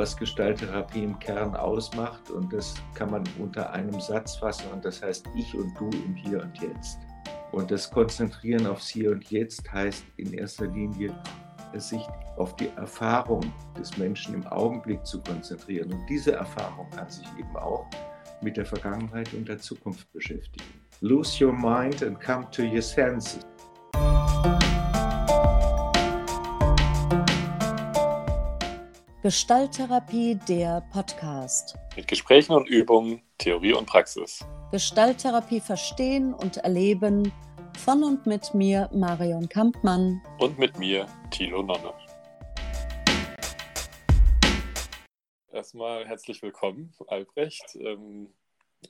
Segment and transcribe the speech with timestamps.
[0.00, 2.30] was Gestalttherapie im Kern ausmacht.
[2.30, 4.64] Und das kann man unter einem Satz fassen.
[4.72, 6.98] Und das heißt ich und du im Hier und Jetzt.
[7.52, 11.14] Und das Konzentrieren aufs Hier und Jetzt heißt in erster Linie,
[11.74, 12.00] sich
[12.38, 13.42] auf die Erfahrung
[13.78, 15.92] des Menschen im Augenblick zu konzentrieren.
[15.92, 17.86] Und diese Erfahrung kann sich eben auch
[18.40, 20.64] mit der Vergangenheit und der Zukunft beschäftigen.
[21.02, 23.49] Lose your mind and come to your senses.
[29.22, 31.76] Gestalttherapie, der Podcast.
[31.94, 34.46] Mit Gesprächen und Übungen, Theorie und Praxis.
[34.72, 37.30] Gestalttherapie verstehen und erleben
[37.76, 40.22] von und mit mir, Marion Kampmann.
[40.38, 41.92] Und mit mir, Thilo Nonne.
[45.52, 47.76] Erstmal herzlich willkommen, Albrecht.
[47.76, 48.32] Ähm,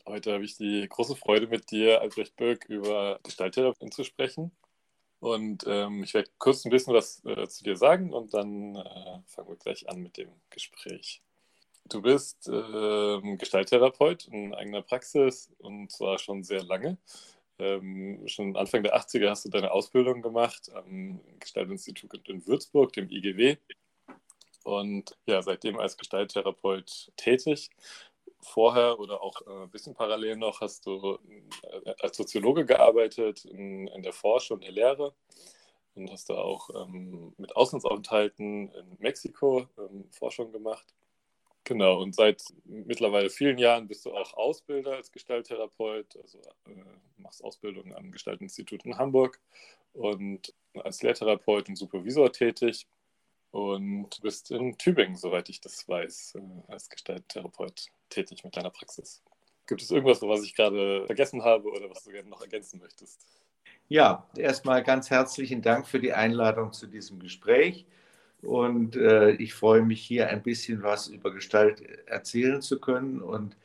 [0.06, 4.52] heute habe ich die große Freude, mit dir, Albrecht Böck, über Gestalttherapie zu sprechen.
[5.20, 9.20] Und ähm, ich werde kurz ein bisschen was äh, zu dir sagen und dann äh,
[9.26, 11.22] fangen wir gleich an mit dem Gespräch.
[11.84, 16.96] Du bist äh, Gestalttherapeut in eigener Praxis und zwar schon sehr lange.
[17.58, 23.10] Ähm, schon Anfang der 80er hast du deine Ausbildung gemacht am Gestaltinstitut in Würzburg, dem
[23.10, 23.56] IGW.
[24.64, 27.70] Und ja, seitdem als Gestalttherapeut tätig
[28.42, 31.18] vorher oder auch äh, ein bisschen parallel noch hast du
[31.62, 35.14] äh, als Soziologe gearbeitet in, in, der Forschung und der Lehre.
[35.94, 40.94] Und hast da auch ähm, mit Auslandsaufenthalten in Mexiko ähm, Forschung gemacht.
[41.64, 46.84] Genau, und seit mittlerweile vielen Jahren bist du auch Ausbilder als Gestalttherapeut, also äh,
[47.16, 49.40] machst Ausbildung am Gestaltinstitut in Hamburg
[49.92, 52.86] und als Lehrtherapeut und Supervisor tätig
[53.50, 59.22] und bist in Tübingen, soweit ich das weiß, äh, als Gestalttherapeut tätig mit deiner Praxis.
[59.66, 63.26] Gibt es irgendwas, was ich gerade vergessen habe oder was du gerne noch ergänzen möchtest?
[63.88, 67.86] Ja, erstmal ganz herzlichen Dank für die Einladung zu diesem Gespräch.
[68.42, 73.56] Und äh, ich freue mich hier ein bisschen was über Gestalt erzählen zu können und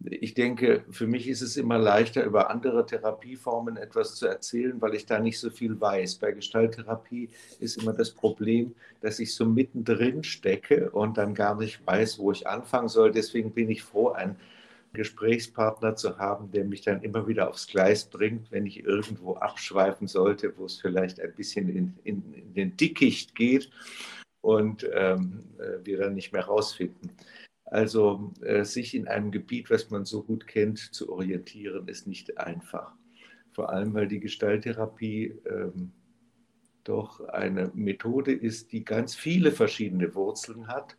[0.00, 4.94] ich denke, für mich ist es immer leichter, über andere Therapieformen etwas zu erzählen, weil
[4.94, 6.16] ich da nicht so viel weiß.
[6.16, 11.86] Bei Gestalttherapie ist immer das Problem, dass ich so mittendrin stecke und dann gar nicht
[11.86, 13.12] weiß, wo ich anfangen soll.
[13.12, 14.36] Deswegen bin ich froh, einen
[14.92, 20.06] Gesprächspartner zu haben, der mich dann immer wieder aufs Gleis bringt, wenn ich irgendwo abschweifen
[20.06, 23.70] sollte, wo es vielleicht ein bisschen in, in, in den Dickicht geht
[24.40, 27.10] und ähm, äh, wir dann nicht mehr rausfinden.
[27.64, 32.38] Also äh, sich in einem Gebiet, was man so gut kennt, zu orientieren, ist nicht
[32.38, 32.92] einfach.
[33.52, 35.92] Vor allem, weil die Gestalttherapie ähm,
[36.84, 40.96] doch eine Methode ist, die ganz viele verschiedene Wurzeln hat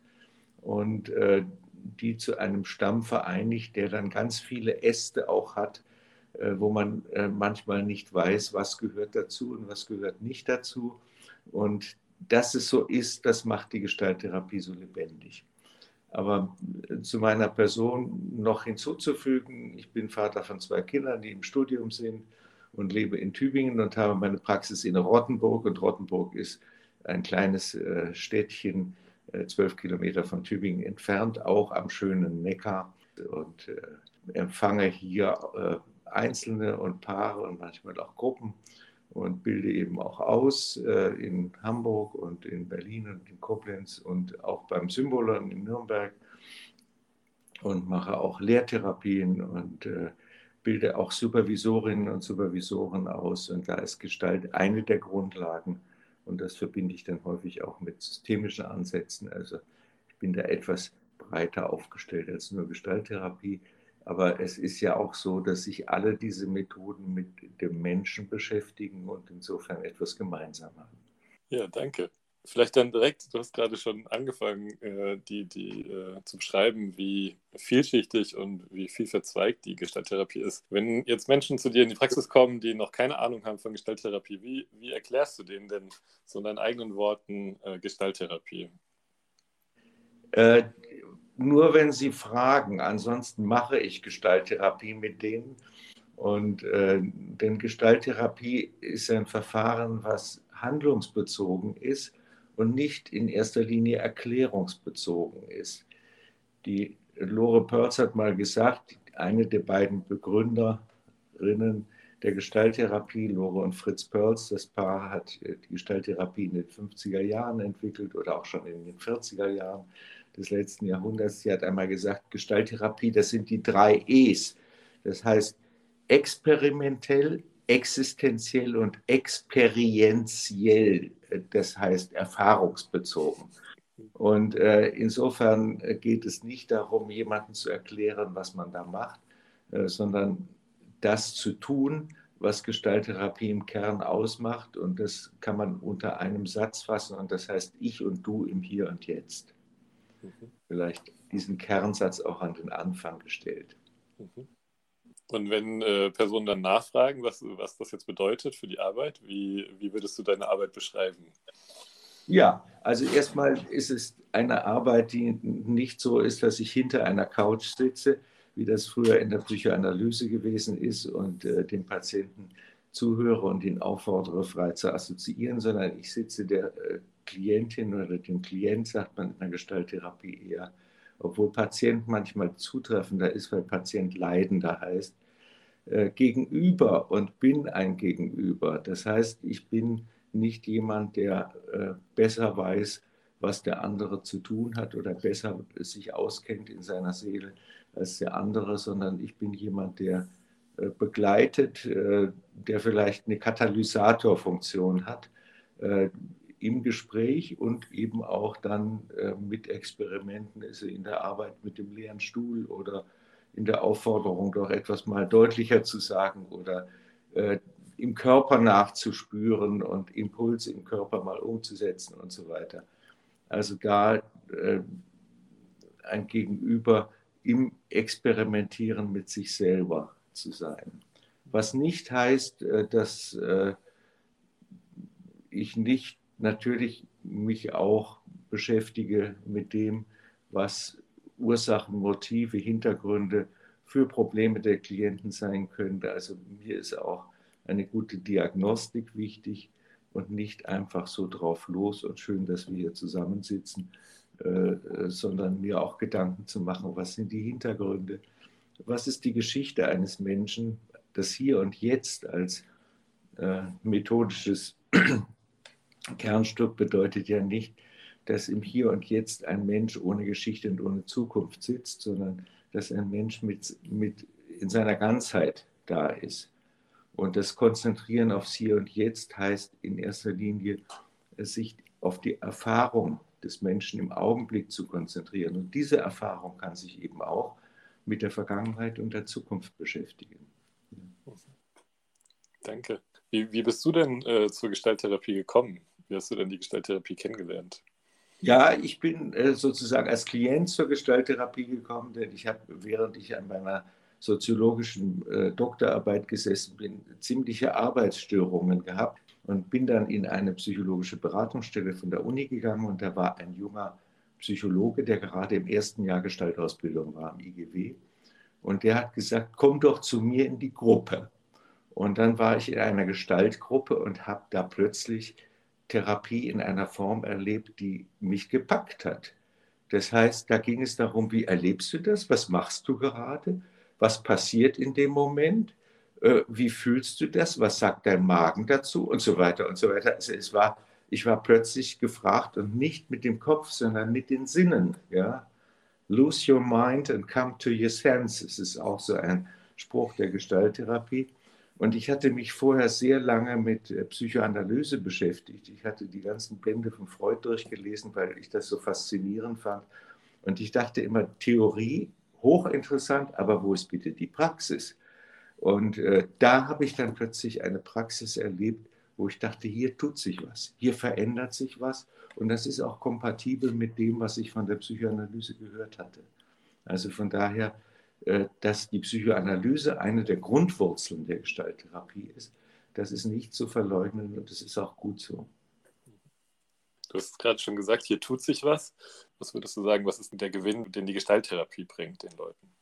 [0.62, 5.84] und äh, die zu einem Stamm vereinigt, der dann ganz viele Äste auch hat,
[6.34, 11.00] äh, wo man äh, manchmal nicht weiß, was gehört dazu und was gehört nicht dazu.
[11.52, 15.44] Und dass es so ist, das macht die Gestalttherapie so lebendig.
[16.16, 16.56] Aber
[16.88, 21.90] äh, zu meiner Person noch hinzuzufügen, ich bin Vater von zwei Kindern, die im Studium
[21.90, 22.24] sind
[22.72, 25.66] und lebe in Tübingen und habe meine Praxis in Rottenburg.
[25.66, 26.62] Und Rottenburg ist
[27.04, 28.96] ein kleines äh, Städtchen,
[29.32, 32.94] äh, zwölf Kilometer von Tübingen entfernt, auch am schönen Neckar.
[33.30, 33.70] Und
[34.34, 38.52] empfange hier Einzelne und Paare und manchmal auch Gruppen
[39.10, 44.42] und bilde eben auch aus äh, in Hamburg und in Berlin und in Koblenz und
[44.44, 46.12] auch beim Symbolon in Nürnberg
[47.62, 50.10] und mache auch Lehrtherapien und äh,
[50.62, 53.50] bilde auch Supervisorinnen und Supervisoren aus.
[53.50, 55.80] Und da ist Gestalt eine der Grundlagen.
[56.24, 59.32] Und das verbinde ich dann häufig auch mit systemischen Ansätzen.
[59.32, 59.58] Also
[60.08, 63.60] ich bin da etwas breiter aufgestellt als nur Gestalttherapie.
[64.06, 67.26] Aber es ist ja auch so, dass sich alle diese Methoden mit
[67.60, 70.96] dem Menschen beschäftigen und insofern etwas gemeinsam haben.
[71.48, 72.10] Ja, danke.
[72.44, 77.36] Vielleicht dann direkt, du hast gerade schon angefangen, äh, die, die äh, zu beschreiben, wie
[77.56, 80.64] vielschichtig und wie viel verzweigt die Gestalttherapie ist.
[80.70, 83.72] Wenn jetzt Menschen zu dir in die Praxis kommen, die noch keine Ahnung haben von
[83.72, 85.88] Gestalttherapie, wie, wie erklärst du denen denn
[86.24, 88.70] so in deinen eigenen Worten äh, Gestalttherapie?
[91.38, 92.80] Äh, nur wenn sie fragen.
[92.80, 95.56] Ansonsten mache ich Gestalttherapie mit denen.
[96.16, 102.12] Und äh, denn Gestalttherapie ist ein Verfahren, was handlungsbezogen ist
[102.56, 105.84] und nicht in erster Linie erklärungsbezogen ist.
[106.64, 111.86] Die Lore Perls hat mal gesagt, eine der beiden Begründerinnen
[112.22, 117.60] der Gestalttherapie, Lore und Fritz Perls, das Paar hat die Gestalttherapie in den 50er Jahren
[117.60, 119.84] entwickelt oder auch schon in den 40er Jahren
[120.36, 121.40] des letzten Jahrhunderts.
[121.40, 124.56] Sie hat einmal gesagt, Gestalttherapie, das sind die drei E's.
[125.04, 125.56] Das heißt
[126.08, 131.10] experimentell, existenziell und experientiell,
[131.50, 133.44] das heißt erfahrungsbezogen.
[134.12, 139.20] Und äh, insofern äh, geht es nicht darum, jemandem zu erklären, was man da macht,
[139.70, 140.48] äh, sondern
[141.00, 144.76] das zu tun, was Gestalttherapie im Kern ausmacht.
[144.76, 147.16] Und das kann man unter einem Satz fassen.
[147.16, 149.55] Und das heißt ich und du im Hier und Jetzt.
[150.26, 150.52] Mhm.
[150.68, 153.76] Vielleicht diesen Kernsatz auch an den Anfang gestellt.
[154.18, 154.48] Mhm.
[155.32, 159.68] Und wenn äh, Personen dann nachfragen, was, was das jetzt bedeutet für die Arbeit, wie,
[159.78, 161.26] wie würdest du deine Arbeit beschreiben?
[162.28, 167.24] Ja, also erstmal ist es eine Arbeit, die nicht so ist, dass ich hinter einer
[167.24, 168.20] Couch sitze,
[168.54, 172.48] wie das früher in der Psychoanalyse gewesen ist und äh, dem Patienten
[172.96, 178.40] zuhöre und ihn auffordere, frei zu assoziieren, sondern ich sitze der äh, Klientin oder dem
[178.40, 180.72] Klient, sagt man in der Gestalttherapie eher,
[181.18, 185.14] obwohl Patient manchmal zutreffender ist, weil Patient leidender heißt,
[185.86, 188.78] äh, gegenüber und bin ein Gegenüber.
[188.78, 193.02] Das heißt, ich bin nicht jemand, der äh, besser weiß,
[193.40, 197.52] was der andere zu tun hat oder besser sich auskennt in seiner Seele
[197.94, 200.28] als der andere, sondern ich bin jemand, der
[200.76, 205.30] begleitet, äh, der vielleicht eine Katalysatorfunktion hat
[205.78, 206.10] äh,
[206.58, 211.94] im Gespräch und eben auch dann äh, mit Experimenten, also in der Arbeit mit dem
[211.94, 213.04] leeren Stuhl oder
[213.54, 216.88] in der Aufforderung, doch etwas mal deutlicher zu sagen oder
[217.34, 217.58] äh,
[217.96, 222.84] im Körper nachzuspüren und Impulse im Körper mal umzusetzen und so weiter.
[223.48, 224.80] Also da äh,
[226.04, 227.10] ein Gegenüber
[227.42, 231.02] im Experimentieren mit sich selber zu sein.
[231.44, 233.74] Was nicht heißt, äh, dass äh,
[235.50, 240.04] ich nicht natürlich mich auch beschäftige mit dem,
[240.50, 240.98] was
[241.38, 243.48] Ursachen, Motive, Hintergründe
[243.84, 246.12] für Probleme der Klienten sein könnte.
[246.12, 247.24] Also mir ist auch
[247.64, 249.70] eine gute Diagnostik wichtig
[250.12, 253.90] und nicht einfach so drauf los und schön, dass wir hier zusammensitzen,
[254.44, 258.20] äh, äh, sondern mir auch Gedanken zu machen, was sind die Hintergründe,
[258.84, 260.78] was ist die Geschichte eines Menschen,
[261.12, 262.64] das hier und jetzt als
[263.38, 264.76] äh, methodisches
[266.18, 267.74] Kernstück bedeutet ja nicht,
[268.26, 272.92] dass im Hier und Jetzt ein Mensch ohne Geschichte und ohne Zukunft sitzt, sondern dass
[272.92, 274.26] ein Mensch mit, mit
[274.60, 276.50] in seiner Ganzheit da ist.
[277.14, 280.78] Und das Konzentrieren aufs Hier und Jetzt heißt in erster Linie,
[281.38, 285.56] sich auf die Erfahrung des Menschen im Augenblick zu konzentrieren.
[285.56, 287.56] Und diese Erfahrung kann sich eben auch
[288.06, 290.46] mit der Vergangenheit und der Zukunft beschäftigen.
[292.62, 293.00] Danke.
[293.30, 295.80] Wie, wie bist du denn äh, zur Gestalttherapie gekommen?
[296.08, 297.82] Wie hast du denn die Gestalttherapie kennengelernt?
[298.40, 303.36] Ja, ich bin äh, sozusagen als Klient zur Gestalttherapie gekommen, denn ich habe, während ich
[303.36, 303.84] an meiner
[304.18, 311.94] soziologischen äh, Doktorarbeit gesessen bin, ziemliche Arbeitsstörungen gehabt und bin dann in eine psychologische Beratungsstelle
[311.94, 313.98] von der Uni gegangen und da war ein junger
[314.38, 317.94] Psychologe, der gerade im ersten Jahr Gestaltausbildung war am IGW
[318.62, 321.30] und der hat gesagt, komm doch zu mir in die Gruppe.
[321.90, 325.36] Und dann war ich in einer Gestaltgruppe und habe da plötzlich
[325.88, 329.32] Therapie in einer Form erlebt, die mich gepackt hat.
[329.90, 332.28] Das heißt, da ging es darum, wie erlebst du das?
[332.28, 333.62] Was machst du gerade?
[333.98, 335.74] was passiert in dem Moment,
[336.20, 339.88] äh, wie fühlst du das, was sagt dein Magen dazu und so weiter und so
[339.88, 340.14] weiter.
[340.14, 340.76] Also es war,
[341.08, 344.96] ich war plötzlich gefragt und nicht mit dem Kopf, sondern mit den Sinnen.
[345.10, 345.46] Ja?
[346.08, 351.28] Lose your mind and come to your senses ist auch so ein Spruch der Gestalttherapie.
[351.78, 355.68] Und ich hatte mich vorher sehr lange mit äh, Psychoanalyse beschäftigt.
[355.68, 359.82] Ich hatte die ganzen Bände von Freud durchgelesen, weil ich das so faszinierend fand.
[360.42, 362.10] Und ich dachte immer, Theorie
[362.42, 364.96] hochinteressant, aber wo ist bitte die Praxis?
[365.58, 370.18] Und äh, da habe ich dann plötzlich eine Praxis erlebt, wo ich dachte, hier tut
[370.18, 372.06] sich was, hier verändert sich was
[372.36, 376.22] und das ist auch kompatibel mit dem, was ich von der Psychoanalyse gehört hatte.
[376.84, 377.74] Also von daher,
[378.20, 382.52] äh, dass die Psychoanalyse eine der Grundwurzeln der Gestalttherapie ist,
[382.94, 385.48] das ist nicht zu verleugnen und das ist auch gut so.
[387.08, 388.94] Du hast gerade schon gesagt, hier tut sich was.
[389.38, 392.72] Was würdest du sagen, was ist denn der Gewinn, den die Gestalttherapie bringt den Leuten?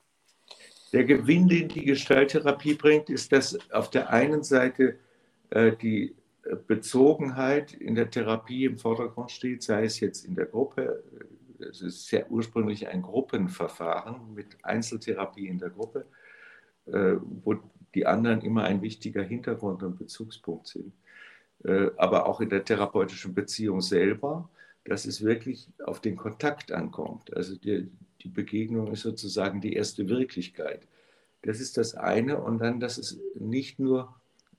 [0.92, 4.98] Der Gewinn, den die Gestalttherapie bringt, ist, dass auf der einen Seite
[5.50, 6.14] äh, die
[6.66, 11.02] Bezogenheit in der Therapie im Vordergrund steht, sei es jetzt in der Gruppe,
[11.58, 16.06] es ist sehr ursprünglich ein Gruppenverfahren mit Einzeltherapie in der Gruppe,
[16.86, 17.56] äh, wo
[17.94, 20.92] die anderen immer ein wichtiger Hintergrund und Bezugspunkt sind.
[21.64, 24.48] Äh, aber auch in der therapeutischen Beziehung selber,
[24.84, 27.34] dass es wirklich auf den Kontakt ankommt.
[27.34, 30.86] Also die, die Begegnung ist sozusagen die erste Wirklichkeit.
[31.42, 32.38] Das ist das eine.
[32.38, 34.14] Und dann, dass es nicht nur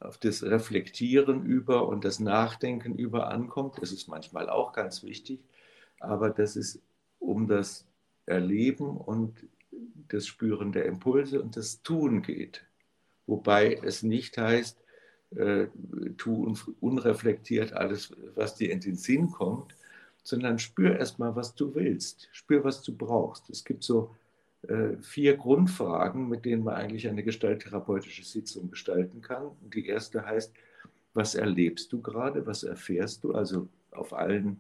[0.05, 5.39] auf das Reflektieren über und das Nachdenken über ankommt, das ist manchmal auch ganz wichtig,
[5.99, 6.81] aber dass es
[7.19, 7.85] um das
[8.25, 9.33] Erleben und
[10.07, 12.65] das Spüren der Impulse und das Tun geht.
[13.27, 14.77] Wobei es nicht heißt,
[15.35, 15.67] äh,
[16.17, 19.75] tu unreflektiert alles, was dir in den Sinn kommt,
[20.23, 23.49] sondern spür erstmal, was du willst, spür, was du brauchst.
[23.49, 24.15] Es gibt so
[25.01, 29.51] vier Grundfragen, mit denen man eigentlich eine gestalttherapeutische Sitzung gestalten kann.
[29.61, 30.53] Die erste heißt,
[31.13, 34.59] was erlebst du gerade, was erfährst du, also auf allen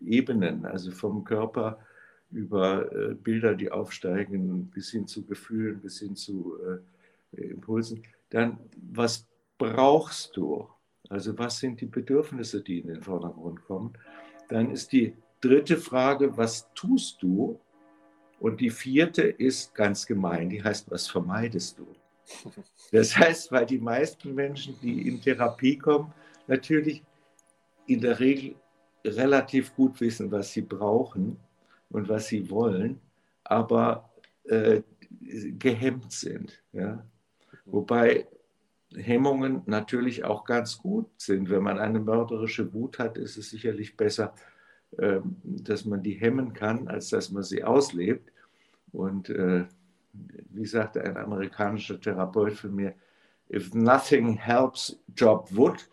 [0.00, 1.78] Ebenen, also vom Körper
[2.30, 6.56] über äh, Bilder, die aufsteigen, bis hin zu Gefühlen, bis hin zu
[7.36, 8.02] äh, Impulsen.
[8.30, 8.58] Dann,
[8.92, 9.26] was
[9.58, 10.68] brauchst du?
[11.08, 13.92] Also was sind die Bedürfnisse, die in den Vordergrund kommen?
[14.48, 17.60] Dann ist die dritte Frage, was tust du?
[18.42, 21.86] Und die vierte ist ganz gemein, die heißt, was vermeidest du?
[22.90, 26.12] Das heißt, weil die meisten Menschen, die in Therapie kommen,
[26.48, 27.04] natürlich
[27.86, 28.56] in der Regel
[29.04, 31.36] relativ gut wissen, was sie brauchen
[31.90, 33.00] und was sie wollen,
[33.44, 34.10] aber
[34.42, 34.82] äh,
[35.20, 36.60] gehemmt sind.
[36.72, 37.06] Ja?
[37.64, 38.26] Wobei
[38.92, 41.48] Hemmungen natürlich auch ganz gut sind.
[41.48, 44.34] Wenn man eine mörderische Wut hat, ist es sicherlich besser,
[45.42, 48.30] dass man die hemmen kann, als dass man sie auslebt.
[48.92, 49.64] Und äh,
[50.50, 52.94] wie sagte ein amerikanischer Therapeut von mir,
[53.50, 55.88] if nothing helps, job wood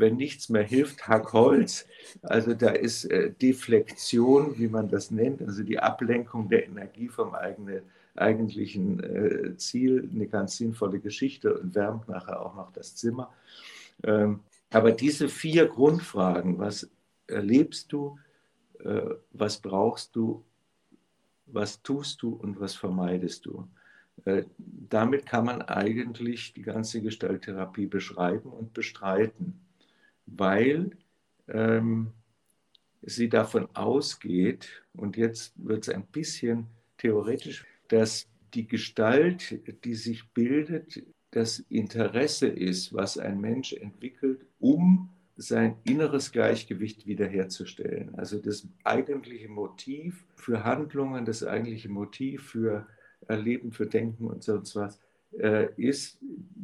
[0.00, 1.86] wenn nichts mehr hilft, hack Holz.
[2.22, 7.34] Also da ist äh, Deflexion, wie man das nennt, also die Ablenkung der Energie vom
[7.34, 7.82] eigenen,
[8.16, 13.32] eigentlichen äh, Ziel, eine ganz sinnvolle Geschichte und wärmt nachher auch noch das Zimmer.
[14.02, 14.40] Ähm,
[14.70, 16.88] aber diese vier Grundfragen, was
[17.26, 18.18] erlebst du,
[18.84, 20.44] äh, was brauchst du,
[21.46, 23.68] was tust du und was vermeidest du?
[24.24, 29.60] Äh, damit kann man eigentlich die ganze Gestalttherapie beschreiben und bestreiten
[30.30, 30.90] weil
[31.48, 32.12] ähm,
[33.02, 36.66] sie davon ausgeht, und jetzt wird es ein bisschen
[36.98, 45.08] theoretisch, dass die Gestalt, die sich bildet, das Interesse ist, was ein Mensch entwickelt, um
[45.40, 48.14] sein inneres Gleichgewicht wiederherzustellen.
[48.14, 52.86] Also das eigentliche Motiv für Handlungen, das eigentliche Motiv für
[53.26, 55.00] Erleben, für Denken und sonst was,
[55.38, 56.18] äh, ist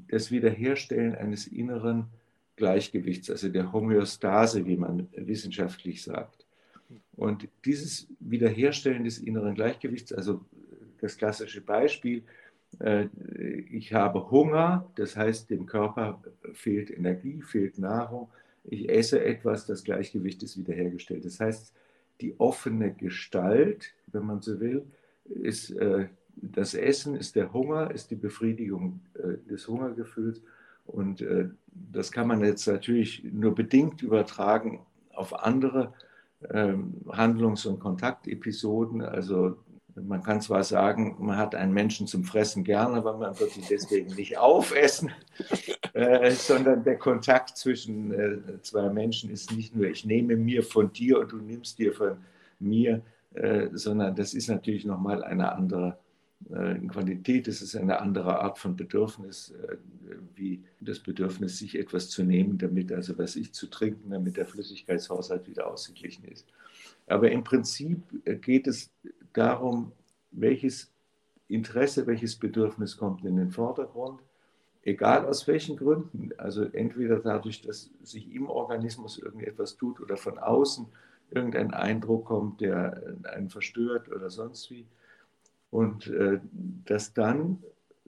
[0.09, 2.07] das Wiederherstellen eines inneren
[2.57, 6.47] Gleichgewichts, also der Homöostase, wie man wissenschaftlich sagt.
[7.17, 10.45] Und dieses Wiederherstellen des inneren Gleichgewichts, also
[11.01, 12.23] das klassische Beispiel,
[12.81, 13.07] äh,
[13.71, 18.29] ich habe Hunger, das heißt, dem Körper fehlt Energie, fehlt Nahrung.
[18.69, 21.25] Ich esse etwas, das Gleichgewicht ist wiederhergestellt.
[21.25, 21.73] Das heißt,
[22.21, 24.85] die offene Gestalt, wenn man so will,
[25.25, 30.43] ist äh, das Essen, ist der Hunger, ist die Befriedigung äh, des Hungergefühls
[30.87, 34.81] und äh, das kann man jetzt natürlich nur bedingt übertragen
[35.13, 35.93] auf andere
[36.51, 39.03] ähm, Handlungs- und Kontaktepisoden.
[39.03, 39.57] Also
[39.95, 43.65] man kann zwar sagen, man hat einen Menschen zum Fressen gerne, aber man wird ihn
[43.69, 45.11] deswegen nicht aufessen,
[45.97, 50.93] äh, sondern der Kontakt zwischen äh, zwei Menschen ist nicht nur, ich nehme mir von
[50.93, 52.19] dir und du nimmst dir von
[52.59, 53.01] mir,
[53.35, 55.99] äh, sondern das ist natürlich nochmal eine andere
[56.51, 59.77] äh, Qualität ist es eine andere Art von Bedürfnis, äh,
[60.35, 64.45] wie das Bedürfnis, sich etwas zu nehmen, damit, also was ich zu trinken, damit der
[64.45, 66.47] Flüssigkeitshaushalt wieder ausgeglichen ist.
[67.07, 68.91] Aber im Prinzip äh, geht es
[69.33, 69.93] darum,
[70.31, 70.93] welches
[71.49, 74.21] Interesse, welches Bedürfnis kommt in den Vordergrund,
[74.87, 76.31] egal aus welchen Gründen.
[76.39, 80.87] Also entweder dadurch, dass sich im Organismus irgendetwas tut oder von außen
[81.31, 84.87] irgendein Eindruck kommt, der einen verstört oder sonst wie
[85.71, 86.39] und äh,
[86.85, 87.63] dass dann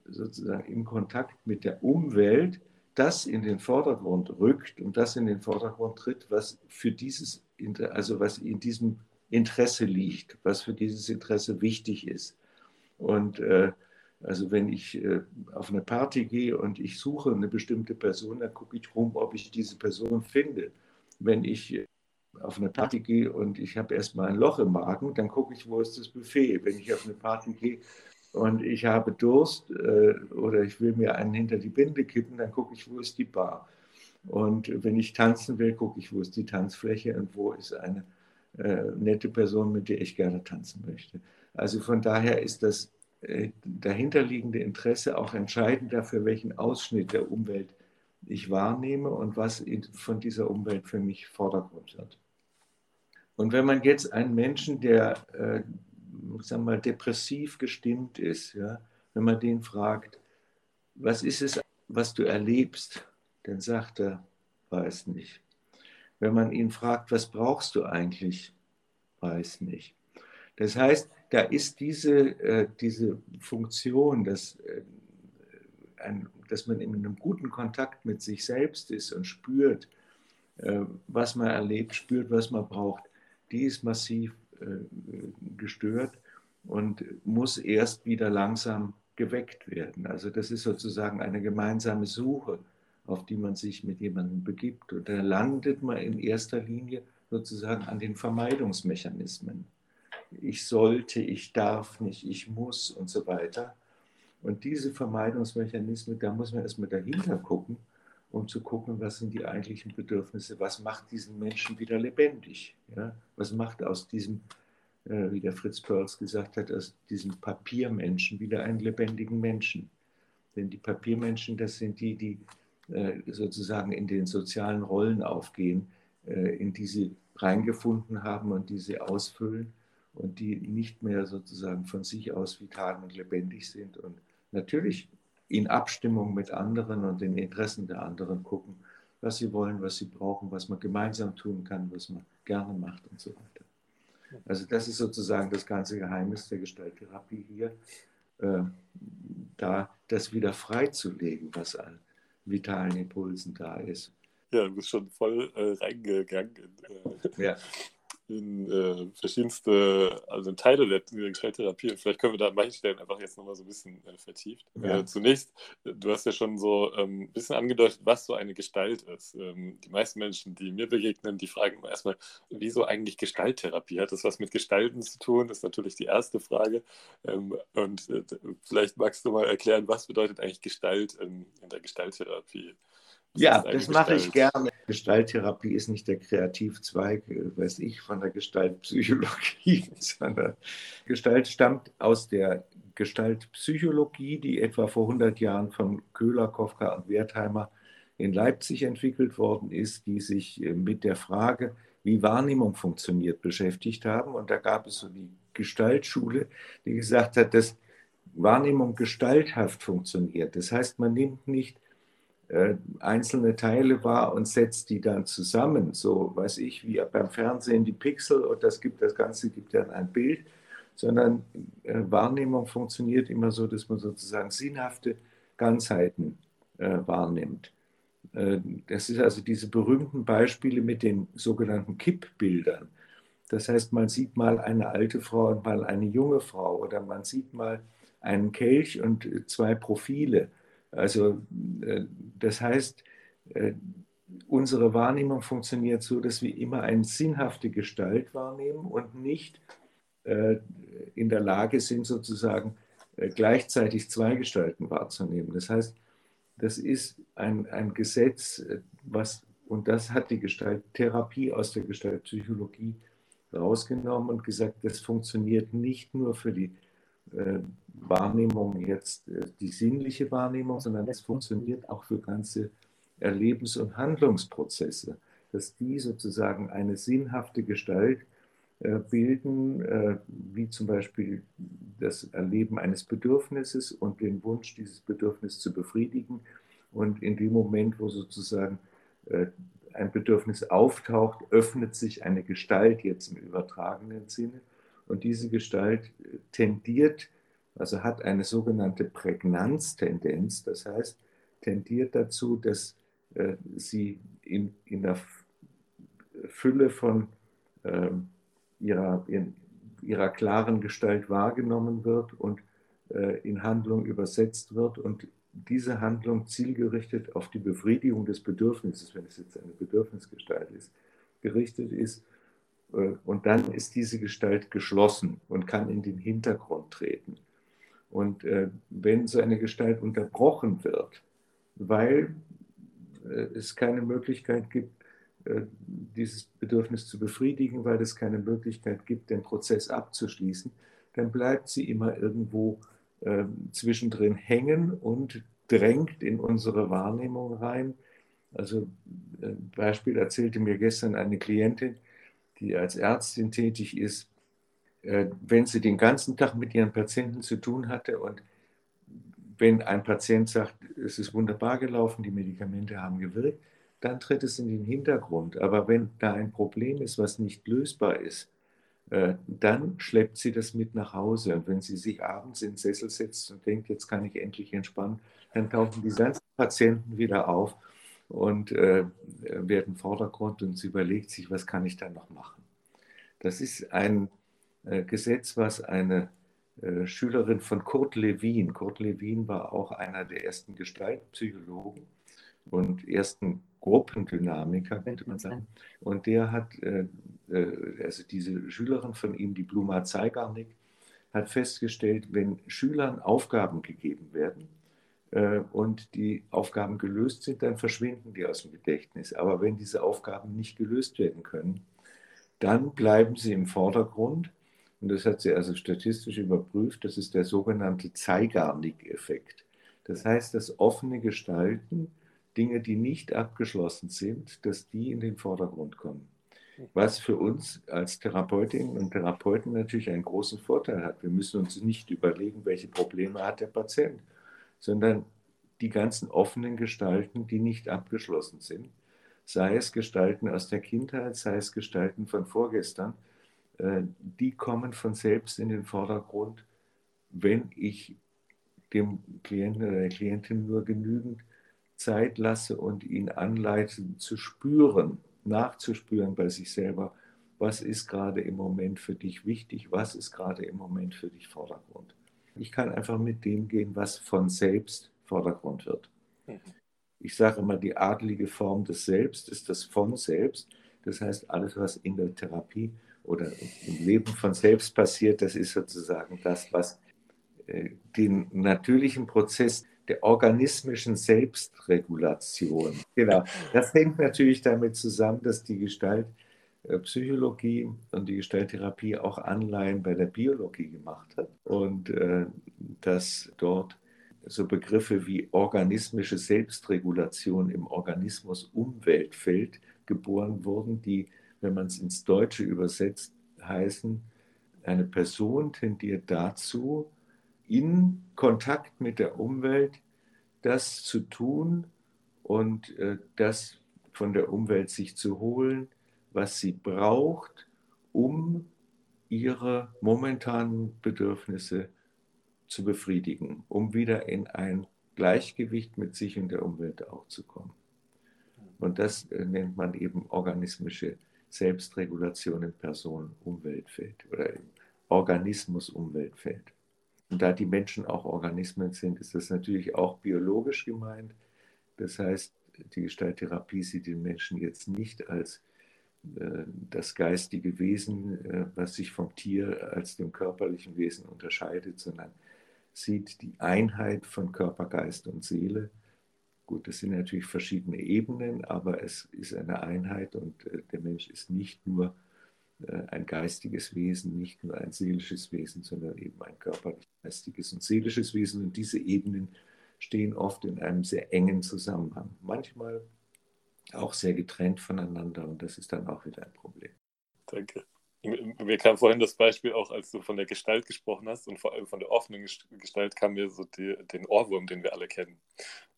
[0.06, 2.61] sozusagen im Kontakt mit der Umwelt
[2.94, 7.44] das in den Vordergrund rückt und das in den Vordergrund tritt, was für dieses,
[7.90, 12.37] also was in diesem Interesse liegt, was für dieses Interesse wichtig ist.
[12.99, 13.73] Und äh,
[14.23, 15.21] also wenn ich äh,
[15.53, 19.35] auf eine Party gehe und ich suche eine bestimmte Person, dann gucke ich rum, ob
[19.35, 20.73] ich diese Person finde.
[21.21, 21.87] Wenn ich
[22.41, 25.69] auf eine Party gehe und ich habe erstmal ein Loch im Magen, dann gucke ich,
[25.69, 26.65] wo ist das Buffet.
[26.65, 27.79] Wenn ich auf eine Party gehe
[28.33, 32.51] und ich habe Durst äh, oder ich will mir einen hinter die Binde kippen, dann
[32.51, 33.69] gucke ich, wo ist die Bar.
[34.27, 38.05] Und wenn ich tanzen will, gucke ich, wo ist die Tanzfläche und wo ist eine
[38.59, 41.21] äh, nette Person, mit der ich gerne tanzen möchte.
[41.55, 42.98] Also von daher ist das äh,
[43.65, 47.69] dahinterliegende Interesse auch entscheidend dafür, welchen Ausschnitt der Umwelt
[48.27, 52.19] ich wahrnehme und was von dieser Umwelt für mich Vordergrund wird.
[53.37, 55.63] Und wenn man jetzt einen Menschen, der äh,
[56.43, 58.81] sagen wir, depressiv gestimmt ist, ja,
[59.15, 60.19] wenn man den fragt,
[60.95, 63.07] was ist es, was du erlebst,
[63.45, 64.25] dann sagt er,
[64.71, 65.41] weiß nicht.
[66.19, 68.53] Wenn man ihn fragt, was brauchst du eigentlich,
[69.21, 69.95] weiß nicht.
[70.57, 74.82] Das heißt, da ist diese, äh, diese Funktion, dass, äh,
[76.02, 79.88] ein, dass man in einem guten Kontakt mit sich selbst ist und spürt,
[80.58, 83.04] äh, was man erlebt, spürt, was man braucht,
[83.50, 84.35] die ist massiv
[85.56, 86.18] gestört
[86.64, 90.08] und muss erst wieder langsam geweckt werden.
[90.08, 92.58] Also das ist sozusagen eine gemeinsame Suche,
[93.06, 94.92] auf die man sich mit jemandem begibt.
[94.92, 99.64] Und da landet man in erster Linie sozusagen an den Vermeidungsmechanismen.
[100.30, 103.75] Ich sollte, ich darf nicht, ich muss und so weiter.
[104.42, 107.76] Und diese Vermeidungsmechanismen, da muss man erstmal dahinter gucken,
[108.30, 113.14] um zu gucken, was sind die eigentlichen Bedürfnisse, was macht diesen Menschen wieder lebendig, ja?
[113.37, 114.40] was macht aus diesem,
[115.06, 119.88] äh, wie der Fritz Perls gesagt hat, aus diesem Papiermenschen wieder einen lebendigen Menschen.
[120.54, 122.38] Denn die Papiermenschen, das sind die, die
[122.92, 125.88] äh, sozusagen in den sozialen Rollen aufgehen,
[126.26, 129.73] äh, in die sie reingefunden haben und die sie ausfüllen
[130.15, 134.19] und die nicht mehr sozusagen von sich aus vital und lebendig sind und
[134.53, 135.09] natürlich
[135.49, 138.77] in Abstimmung mit anderen und den Interessen der anderen gucken,
[139.21, 143.03] was sie wollen, was sie brauchen, was man gemeinsam tun kann, was man gerne macht
[143.11, 143.65] und so weiter.
[144.47, 147.75] Also das ist sozusagen das ganze Geheimnis der Gestalttherapie hier,
[148.38, 148.62] äh,
[149.57, 151.99] da das wieder freizulegen, was an
[152.45, 154.12] vitalen Impulsen da ist.
[154.53, 157.57] Ja, du bist schon voll äh, reingegangen in, äh, ja.
[158.28, 161.97] in äh, verschiedenste also Teile der, der Gestalttherapie.
[161.97, 164.66] Vielleicht können wir da an manchen Stellen einfach jetzt nochmal so ein bisschen äh, vertieft.
[164.75, 164.99] Ja.
[164.99, 165.52] Äh, zunächst,
[165.85, 169.35] du hast ja schon so ähm, ein bisschen angedeutet, was so eine Gestalt ist.
[169.35, 172.16] Ähm, die meisten Menschen, die mir begegnen, die fragen erstmal,
[172.50, 174.00] wieso eigentlich Gestalttherapie?
[174.00, 175.49] Hat das was mit Gestalten zu tun?
[175.49, 176.82] Das ist natürlich die erste Frage.
[177.26, 178.23] Ähm, und äh,
[178.62, 182.75] vielleicht magst du mal erklären, was bedeutet eigentlich Gestalt in, in der Gestalttherapie?
[183.37, 184.70] Ja, das mache ich gerne.
[184.87, 190.56] Gestalttherapie ist nicht der Kreativzweig, äh, weiß ich, von der Gestaltpsychologie, sondern
[191.04, 197.71] Gestalt stammt aus der Gestaltpsychologie, die etwa vor 100 Jahren von Köhler, Kofka und Wertheimer
[198.17, 204.04] in Leipzig entwickelt worden ist, die sich äh, mit der Frage, wie Wahrnehmung funktioniert, beschäftigt
[204.04, 204.34] haben.
[204.34, 206.49] Und da gab es so die Gestaltschule,
[206.84, 207.76] die gesagt hat, dass
[208.34, 210.56] Wahrnehmung gestalthaft funktioniert.
[210.56, 211.78] Das heißt, man nimmt nicht
[212.49, 215.93] äh, einzelne Teile wahr und setzt die dann zusammen.
[215.95, 219.91] So weiß ich, wie beim Fernsehen die Pixel und das gibt das Ganze gibt dann
[219.91, 220.47] ein Bild,
[220.95, 221.45] sondern
[221.82, 225.17] äh, Wahrnehmung funktioniert immer so, dass man sozusagen sinnhafte
[225.56, 226.39] Ganzheiten
[226.78, 227.73] äh, wahrnimmt.
[228.32, 232.89] Äh, das ist also diese berühmten Beispiele mit den sogenannten Kippbildern.
[233.49, 237.25] Das heißt, man sieht mal eine alte Frau und mal eine junge Frau oder man
[237.25, 237.82] sieht mal
[238.21, 240.50] einen Kelch und äh, zwei Profile
[240.91, 241.41] also
[241.83, 242.05] äh,
[242.39, 243.05] das heißt,
[243.55, 243.73] äh,
[244.47, 249.61] unsere Wahrnehmung funktioniert so, dass wir immer eine sinnhafte Gestalt wahrnehmen und nicht
[250.25, 250.57] äh,
[251.15, 252.77] in der Lage sind, sozusagen
[253.35, 255.53] gleichzeitig zwei Gestalten wahrzunehmen.
[255.53, 255.97] Das heißt,
[256.57, 258.65] das ist ein, ein Gesetz,
[259.03, 262.95] was, und das hat die Gestalttherapie aus der Gestaltpsychologie
[263.53, 266.77] rausgenommen und gesagt, das funktioniert nicht nur für die
[268.02, 272.71] Wahrnehmung jetzt äh, die sinnliche Wahrnehmung, sondern es funktioniert auch für ganze
[273.21, 275.17] Erlebens- und Handlungsprozesse,
[275.52, 278.21] dass die sozusagen eine sinnhafte Gestalt
[278.80, 281.43] äh, bilden, wie zum Beispiel
[281.99, 286.41] das Erleben eines Bedürfnisses und den Wunsch, dieses Bedürfnis zu befriedigen.
[286.93, 288.78] Und in dem Moment, wo sozusagen
[289.93, 294.61] ein Bedürfnis auftaucht, öffnet sich eine Gestalt jetzt im übertragenen Sinne
[295.08, 296.11] und diese Gestalt
[296.52, 297.28] tendiert,
[297.78, 301.19] also hat eine sogenannte Prägnanztendenz, das heißt,
[301.60, 302.97] tendiert dazu, dass
[303.34, 305.19] äh, sie in, in der
[306.49, 307.28] Fülle von
[307.82, 308.10] äh,
[308.80, 309.54] ihrer, in,
[310.02, 312.60] ihrer klaren Gestalt wahrgenommen wird und
[313.10, 319.26] äh, in Handlung übersetzt wird und diese Handlung zielgerichtet auf die Befriedigung des Bedürfnisses, wenn
[319.26, 320.93] es jetzt eine Bedürfnisgestalt ist,
[321.41, 322.25] gerichtet ist
[322.93, 327.36] äh, und dann ist diese Gestalt geschlossen und kann in den Hintergrund treten.
[328.10, 331.23] Und äh, wenn so eine Gestalt unterbrochen wird,
[331.76, 332.34] weil
[333.25, 334.92] äh, es keine Möglichkeit gibt,
[336.14, 340.71] dieses Bedürfnis zu befriedigen, weil es keine Möglichkeit gibt, den Prozess abzuschließen,
[341.14, 342.80] dann bleibt sie immer irgendwo
[343.73, 347.94] zwischendrin hängen und drängt in unsere Wahrnehmung rein.
[348.52, 348.88] Also
[349.42, 351.97] ein Beispiel erzählte mir gestern eine Klientin,
[352.60, 354.38] die als Ärztin tätig ist, äh,
[355.02, 358.43] wenn sie den ganzen Tag mit ihren Patienten zu tun hatte und
[359.58, 363.61] wenn ein Patient sagt, es ist wunderbar gelaufen, die Medikamente haben gewirkt,
[364.00, 365.61] dann tritt es in den Hintergrund.
[365.61, 368.49] Aber wenn da ein Problem ist, was nicht lösbar ist,
[369.11, 371.56] äh, dann schleppt sie das mit nach Hause.
[371.56, 374.73] Und wenn sie sich abends in den Sessel setzt und denkt, jetzt kann ich endlich
[374.73, 375.19] entspannen,
[375.54, 377.75] dann tauchen die ganzen Patienten wieder auf
[378.28, 379.04] und äh,
[379.41, 382.63] werden Vordergrund und sie überlegt sich, was kann ich da noch machen.
[383.41, 384.28] Das ist ein äh,
[385.07, 386.29] Gesetz, was eine
[386.83, 392.07] äh, Schülerin von Kurt Lewin, Kurt Lewin war auch einer der ersten Gestaltpsychologen
[392.71, 395.67] und ersten Gruppendynamiker, könnte man sagen.
[396.01, 397.07] Und der hat, äh,
[397.49, 400.69] äh, also diese Schülerin von ihm, die Bluma Zeigarnik,
[401.33, 404.69] hat festgestellt, wenn Schülern Aufgaben gegeben werden
[405.31, 409.33] äh, und die Aufgaben gelöst sind, dann verschwinden die aus dem Gedächtnis.
[409.33, 411.81] Aber wenn diese Aufgaben nicht gelöst werden können,
[412.61, 414.51] dann bleiben sie im Vordergrund.
[415.00, 417.04] Und das hat sie also statistisch überprüft.
[417.04, 419.65] Das ist der sogenannte Zeigarnik-Effekt.
[420.04, 422.11] Das heißt, dass offene Gestalten
[422.56, 426.28] Dinge, die nicht abgeschlossen sind, dass die in den Vordergrund kommen.
[426.95, 431.23] Was für uns als Therapeutinnen und Therapeuten natürlich einen großen Vorteil hat.
[431.23, 434.21] Wir müssen uns nicht überlegen, welche Probleme hat der Patient,
[434.78, 435.25] sondern
[435.80, 438.91] die ganzen offenen Gestalten, die nicht abgeschlossen sind,
[439.45, 443.15] sei es Gestalten aus der Kindheit, sei es Gestalten von vorgestern,
[443.78, 446.64] die kommen von selbst in den Vordergrund,
[447.30, 448.17] wenn ich
[448.93, 451.45] dem Klienten oder der Klientin nur genügend
[451.97, 457.14] Zeit lasse und ihn anleite zu spüren, nachzuspüren bei sich selber,
[457.58, 461.49] was ist gerade im Moment für dich wichtig, was ist gerade im Moment für dich
[461.49, 462.14] Vordergrund.
[462.54, 466.08] Ich kann einfach mit dem gehen, was von selbst Vordergrund wird.
[466.47, 466.60] Mhm.
[467.21, 470.69] Ich sage immer, die adlige Form des Selbst ist das von selbst.
[471.04, 472.93] Das heißt, alles, was in der Therapie
[473.25, 473.52] oder
[473.87, 476.99] im Leben von selbst passiert, das ist sozusagen das, was
[477.67, 482.95] äh, den natürlichen Prozess der organismischen Selbstregulation.
[483.15, 483.45] Genau.
[483.73, 490.15] Das hängt natürlich damit zusammen, dass die Gestaltpsychologie äh, und die Gestalttherapie auch Anleihen bei
[490.15, 492.47] der Biologie gemacht hat und äh,
[493.00, 493.99] dass dort
[494.47, 501.28] so Begriffe wie organismische Selbstregulation im Organismus-Umweltfeld geboren wurden, die,
[501.60, 504.23] wenn man es ins Deutsche übersetzt, heißen,
[504.84, 507.10] eine Person tendiert dazu,
[507.66, 510.00] in Kontakt mit der Umwelt
[510.62, 511.86] das zu tun
[512.42, 513.78] und äh, das
[514.12, 515.88] von der Umwelt sich zu holen,
[516.32, 517.68] was sie braucht,
[518.12, 518.66] um
[519.28, 521.90] ihre momentanen Bedürfnisse
[522.66, 527.73] zu befriedigen, um wieder in ein Gleichgewicht mit sich und der Umwelt auch zu kommen.
[528.78, 531.18] Und das äh, nennt man eben organismische
[531.50, 534.63] Selbstregulation im Person-Umweltfeld oder im
[535.08, 536.73] Organismus-Umweltfeld.
[537.30, 541.34] Und da die Menschen auch Organismen sind, ist das natürlich auch biologisch gemeint.
[541.97, 542.52] Das heißt,
[542.95, 545.61] die Gestalttherapie sieht den Menschen jetzt nicht als
[546.37, 552.30] äh, das geistige Wesen, äh, was sich vom Tier als dem körperlichen Wesen unterscheidet, sondern
[552.93, 555.91] sieht die Einheit von Körper, Geist und Seele.
[556.69, 561.26] Gut, das sind natürlich verschiedene Ebenen, aber es ist eine Einheit und äh, der Mensch
[561.28, 562.15] ist nicht nur
[562.87, 567.83] äh, ein geistiges Wesen, nicht nur ein seelisches Wesen, sondern eben ein körperlich geistiges und
[567.83, 568.65] seelisches Wesen.
[568.65, 569.49] Und diese Ebenen
[569.99, 572.37] stehen oft in einem sehr engen Zusammenhang.
[572.43, 573.00] Manchmal
[573.95, 576.93] auch sehr getrennt voneinander und das ist dann auch wieder ein Problem.
[577.47, 577.83] Danke.
[578.23, 581.73] Mir kam vorhin das Beispiel auch, als du von der Gestalt gesprochen hast und vor
[581.73, 585.41] allem von der offenen Gestalt kam mir so die, den Ohrwurm, den wir alle kennen.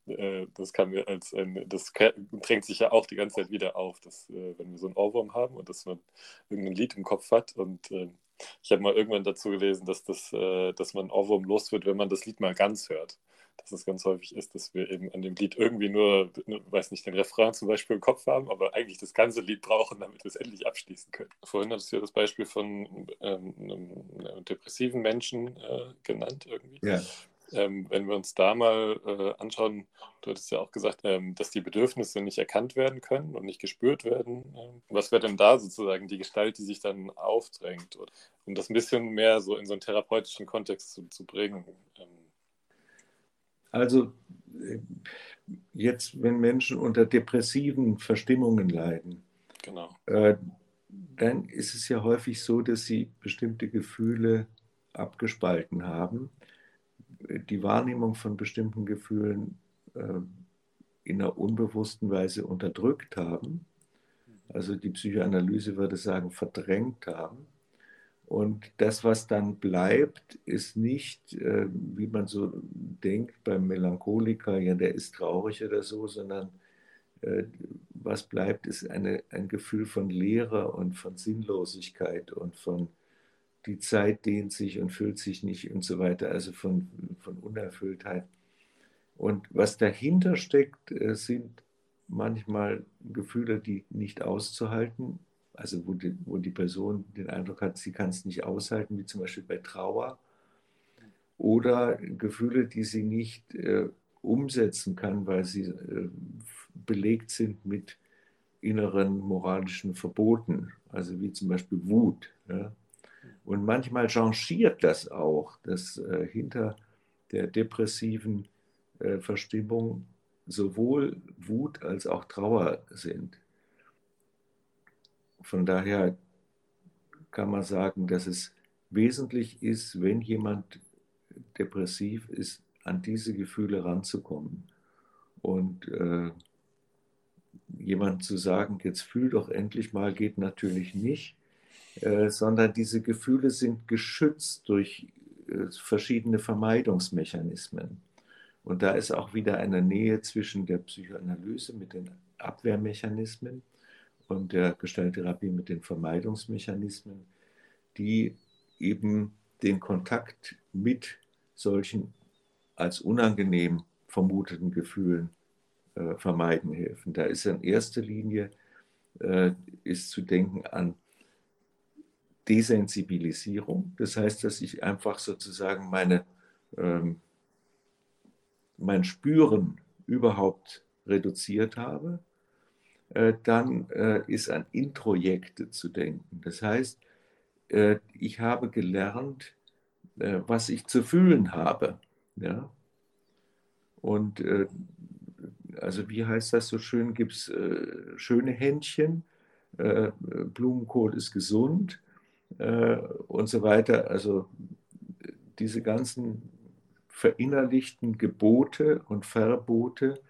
[0.07, 3.77] Äh, das kam mir als ein, das drängt sich ja auch die ganze Zeit wieder
[3.77, 6.01] auf, dass äh, wenn wir so einen Ohrwurm haben und dass man
[6.49, 8.09] irgendein Lied im Kopf hat und äh,
[8.63, 12.09] ich habe mal irgendwann dazu gelesen, dass, das, dass man Ohrwurm los wird, wenn man
[12.09, 13.19] das Lied mal ganz hört.
[13.59, 16.91] Dass es ganz häufig ist, dass wir eben an dem Lied irgendwie nur, ne, weiß
[16.91, 20.25] nicht, den Refrain zum Beispiel im Kopf haben, aber eigentlich das ganze Lied brauchen, damit
[20.25, 21.29] wir es endlich abschließen können.
[21.45, 26.79] Vorhin hattest du ja das Beispiel von ähm, einem depressiven Menschen äh, genannt irgendwie.
[26.83, 27.03] Ja.
[27.53, 29.87] Ähm, wenn wir uns da mal äh, anschauen,
[30.23, 33.61] du hattest ja auch gesagt, ähm, dass die Bedürfnisse nicht erkannt werden können und nicht
[33.61, 34.45] gespürt werden.
[34.57, 38.13] Ähm, was wäre denn da sozusagen die Gestalt, die sich dann aufdrängt, oder,
[38.47, 41.65] um das ein bisschen mehr so in so einen therapeutischen Kontext zu, zu bringen?
[41.99, 42.09] Ähm,
[43.71, 44.13] also
[44.61, 44.79] äh,
[45.73, 49.23] jetzt, wenn Menschen unter depressiven Verstimmungen leiden,
[49.63, 49.91] genau.
[50.07, 50.37] äh,
[50.89, 54.47] dann ist es ja häufig so, dass sie bestimmte Gefühle
[54.93, 56.31] abgespalten haben
[57.29, 59.59] die Wahrnehmung von bestimmten Gefühlen
[59.95, 60.21] äh,
[61.05, 63.65] in einer unbewussten Weise unterdrückt haben.
[64.49, 67.47] Also die Psychoanalyse würde sagen, verdrängt haben.
[68.27, 74.75] Und das, was dann bleibt, ist nicht, äh, wie man so denkt beim Melancholiker, ja,
[74.75, 76.51] der ist traurig oder so, sondern
[77.23, 77.45] äh,
[77.91, 82.89] was bleibt, ist eine, ein Gefühl von Leere und von Sinnlosigkeit und von
[83.67, 86.89] die Zeit dehnt sich und füllt sich nicht und so weiter, also von,
[87.21, 88.25] von Unerfülltheit.
[89.17, 91.63] Und was dahinter steckt, äh, sind
[92.09, 95.19] manchmal Gefühle, die nicht auszuhalten,
[95.55, 99.05] also wo die, wo die Person den Eindruck hat, sie kann es nicht aushalten, wie
[99.05, 100.19] zum Beispiel bei Trauer,
[101.37, 103.89] oder Gefühle, die sie nicht äh,
[104.21, 106.11] umsetzen kann, weil sie äh,
[106.75, 107.97] belegt sind mit
[108.61, 112.31] inneren moralischen Verboten, also wie zum Beispiel Wut.
[112.49, 112.73] Ja?
[113.51, 116.77] Und manchmal changiert das auch, dass äh, hinter
[117.33, 118.47] der depressiven
[119.01, 120.07] äh, Verstimmung
[120.47, 123.41] sowohl Wut als auch Trauer sind.
[125.43, 126.17] Von daher
[127.33, 128.53] kann man sagen, dass es
[128.91, 130.79] wesentlich ist, wenn jemand
[131.59, 134.63] depressiv ist, an diese Gefühle ranzukommen.
[135.43, 136.31] Und äh,
[137.81, 141.35] jemand zu sagen, jetzt fühl doch endlich mal, geht natürlich nicht,
[141.97, 145.07] äh, sondern diese Gefühle sind geschützt durch
[145.49, 148.01] äh, verschiedene Vermeidungsmechanismen.
[148.63, 153.63] Und da ist auch wieder eine Nähe zwischen der Psychoanalyse mit den Abwehrmechanismen
[154.29, 157.27] und der Gestalttherapie mit den Vermeidungsmechanismen,
[157.97, 158.37] die
[158.79, 161.19] eben den Kontakt mit
[161.55, 162.15] solchen
[162.77, 165.31] als unangenehm vermuteten Gefühlen
[165.95, 167.13] äh, vermeiden helfen.
[167.13, 168.51] Da ist in erster Linie
[169.19, 169.53] äh,
[169.85, 170.95] ist zu denken an
[172.51, 173.95] Desensibilisierung.
[173.97, 176.25] Das heißt, dass ich einfach sozusagen meine
[176.77, 177.21] ähm,
[178.81, 182.19] mein Spüren überhaupt reduziert habe,
[183.11, 186.41] äh, dann äh, ist an Introjekte zu denken.
[186.43, 186.99] Das heißt,
[187.69, 189.55] äh, ich habe gelernt,
[190.17, 191.99] was ich zu fühlen habe.
[192.37, 192.69] Ja?
[194.03, 194.45] Und
[195.81, 197.51] also wie heißt das so schön, gibt es
[198.17, 199.23] schöne Händchen,
[199.79, 202.03] Blumenkohl ist gesund
[202.59, 204.11] und so weiter.
[204.11, 204.49] Also
[205.59, 206.51] diese ganzen
[207.07, 210.21] verinnerlichten Gebote und Verbote,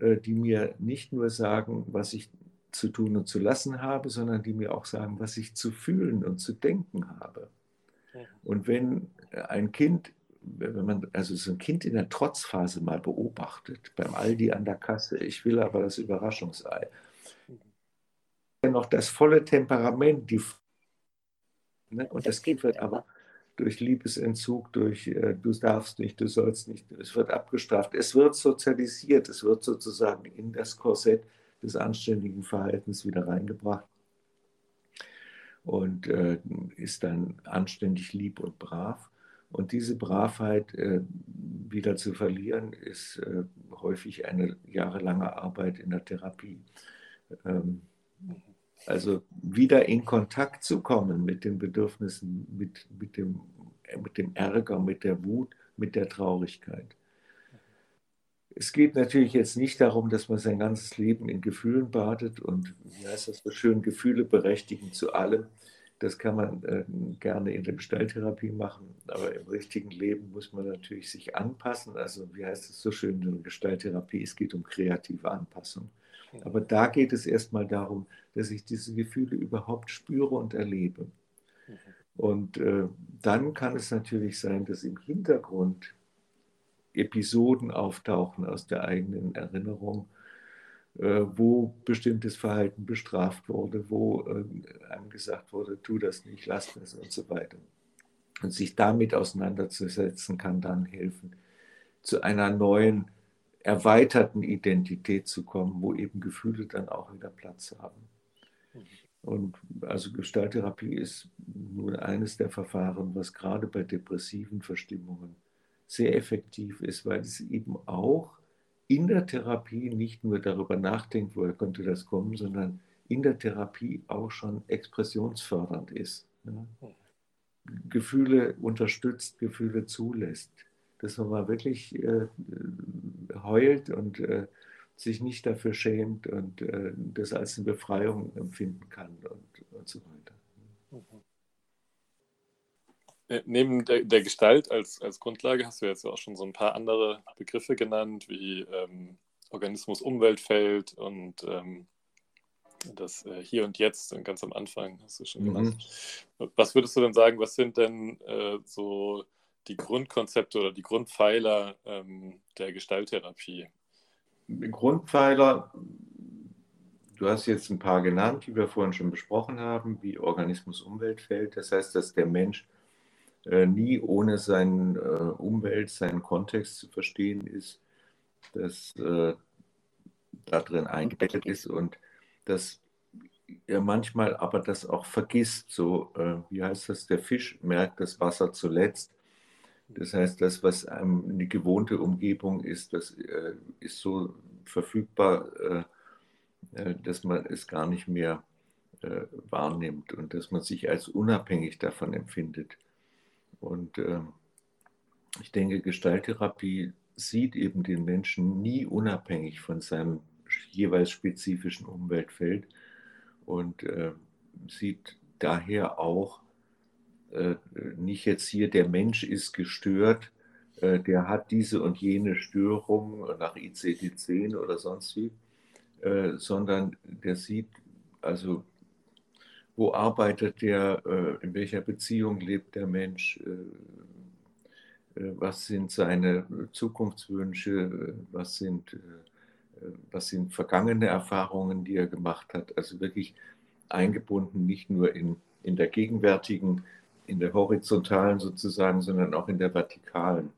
[0.00, 2.30] äh, die mir nicht nur sagen, was ich
[2.70, 6.24] zu tun und zu lassen habe, sondern die mir auch sagen, was ich zu fühlen
[6.24, 7.48] und zu denken habe.
[8.44, 13.92] Und wenn ein Kind, wenn man also so ein Kind in der Trotzphase mal beobachtet,
[13.96, 16.88] beim Aldi an der Kasse, ich will aber das Überraschungsei,
[18.62, 20.40] noch das volle Temperament, die
[21.90, 22.08] ne?
[22.08, 23.04] und das Kind wird aber
[23.56, 28.34] durch Liebesentzug, durch äh, du darfst nicht, du sollst nicht, es wird abgestraft, es wird
[28.34, 31.24] sozialisiert, es wird sozusagen in das Korsett
[31.62, 33.84] des anständigen Verhaltens wieder reingebracht
[35.64, 36.38] und äh,
[36.76, 39.10] ist dann anständig lieb und brav.
[39.50, 46.04] Und diese Bravheit äh, wieder zu verlieren, ist äh, häufig eine jahrelange Arbeit in der
[46.04, 46.60] Therapie.
[47.44, 47.82] Ähm,
[48.86, 53.40] also wieder in Kontakt zu kommen mit den Bedürfnissen, mit, mit, dem,
[54.02, 56.94] mit dem Ärger, mit der Wut, mit der Traurigkeit.
[58.54, 62.74] Es geht natürlich jetzt nicht darum, dass man sein ganzes Leben in Gefühlen badet und,
[62.82, 65.46] wie heißt das so schön, Gefühle berechtigen zu allem.
[66.00, 66.84] Das kann man äh,
[67.18, 71.96] gerne in der Gestalttherapie machen, aber im richtigen Leben muss man natürlich sich anpassen.
[71.96, 74.22] Also, wie heißt es so schön in der Gestalttherapie?
[74.22, 75.90] Es geht um kreative Anpassung.
[76.44, 81.04] Aber da geht es erstmal darum, dass ich diese Gefühle überhaupt spüre und erlebe.
[81.66, 81.74] Mhm.
[82.16, 82.88] Und äh,
[83.22, 85.94] dann kann es natürlich sein, dass im Hintergrund
[86.92, 90.08] Episoden auftauchen aus der eigenen Erinnerung,
[90.98, 94.44] äh, wo bestimmtes Verhalten bestraft wurde, wo äh,
[94.90, 97.58] einem gesagt wurde, tu das nicht, lass das und so weiter.
[98.42, 101.36] Und sich damit auseinanderzusetzen kann dann helfen,
[102.02, 103.10] zu einer neuen
[103.68, 108.00] erweiterten Identität zu kommen, wo eben Gefühle dann auch wieder Platz haben.
[109.20, 115.36] Und also Gestalttherapie ist nun eines der Verfahren, was gerade bei depressiven Verstimmungen
[115.86, 118.38] sehr effektiv ist, weil es eben auch
[118.86, 124.02] in der Therapie nicht nur darüber nachdenkt, woher könnte das kommen, sondern in der Therapie
[124.06, 126.26] auch schon expressionsfördernd ist.
[126.44, 126.88] Ja.
[127.90, 130.50] Gefühle unterstützt, Gefühle zulässt
[130.98, 132.28] dass man mal wirklich äh,
[133.42, 134.46] heult und äh,
[134.96, 140.00] sich nicht dafür schämt und äh, das als eine Befreiung empfinden kann und, und so
[140.00, 140.34] weiter.
[140.90, 141.22] Mhm.
[143.28, 146.52] Äh, neben der, der, Gestalt als, als Grundlage hast du jetzt auch schon so ein
[146.52, 149.18] paar andere Begriffe genannt, wie ähm,
[149.50, 151.86] Organismus-Umweltfeld und ähm,
[152.94, 155.46] das äh, Hier und Jetzt ganz am Anfang hast du schon mhm.
[155.46, 156.26] genannt.
[156.56, 159.24] Was würdest du denn sagen, was sind denn äh, so
[159.68, 163.66] die Grundkonzepte oder die Grundpfeiler ähm, der Gestalttherapie?
[164.70, 165.72] Grundpfeiler
[167.18, 171.56] du hast jetzt ein paar genannt, die wir vorhin schon besprochen haben, wie Organismus-Umweltfeld.
[171.56, 172.66] Das heißt, dass der Mensch
[173.44, 177.80] äh, nie ohne seine äh, Umwelt, seinen Kontext zu verstehen ist,
[178.52, 179.34] dass äh,
[180.46, 181.98] da eingebettet ist und
[182.44, 182.80] dass
[183.66, 185.70] er manchmal aber das auch vergisst.
[185.70, 187.06] So, äh, wie heißt das?
[187.06, 189.12] Der Fisch merkt das Wasser zuletzt.
[189.88, 195.84] Das heißt, das, was einem eine gewohnte Umgebung ist, das äh, ist so verfügbar, äh,
[196.72, 198.42] äh dass man es gar nicht mehr
[199.00, 202.76] äh, wahrnimmt und dass man sich als unabhängig davon empfindet.
[203.60, 204.34] Und ähm,
[205.40, 210.20] ich denke, Gestalttherapie sieht eben den Menschen nie unabhängig von seinem
[210.70, 212.66] jeweils spezifischen Umweltfeld
[213.44, 214.12] und äh,
[214.68, 216.40] sieht daher auch
[217.96, 220.30] nicht jetzt hier, der Mensch ist gestört,
[220.80, 225.32] äh, der hat diese und jene Störung nach ICD-10 oder sonst wie,
[226.00, 227.68] äh, sondern der sieht,
[228.20, 228.64] also
[229.76, 233.50] wo arbeitet der, äh, in welcher Beziehung lebt der Mensch, äh,
[235.14, 238.96] was sind seine Zukunftswünsche, was sind
[240.10, 242.76] was sind vergangene Erfahrungen, die er gemacht hat.
[242.76, 243.34] Also wirklich
[243.88, 246.84] eingebunden, nicht nur in, in der gegenwärtigen,
[247.28, 250.50] in der horizontalen sozusagen, sondern auch in der vertikalen.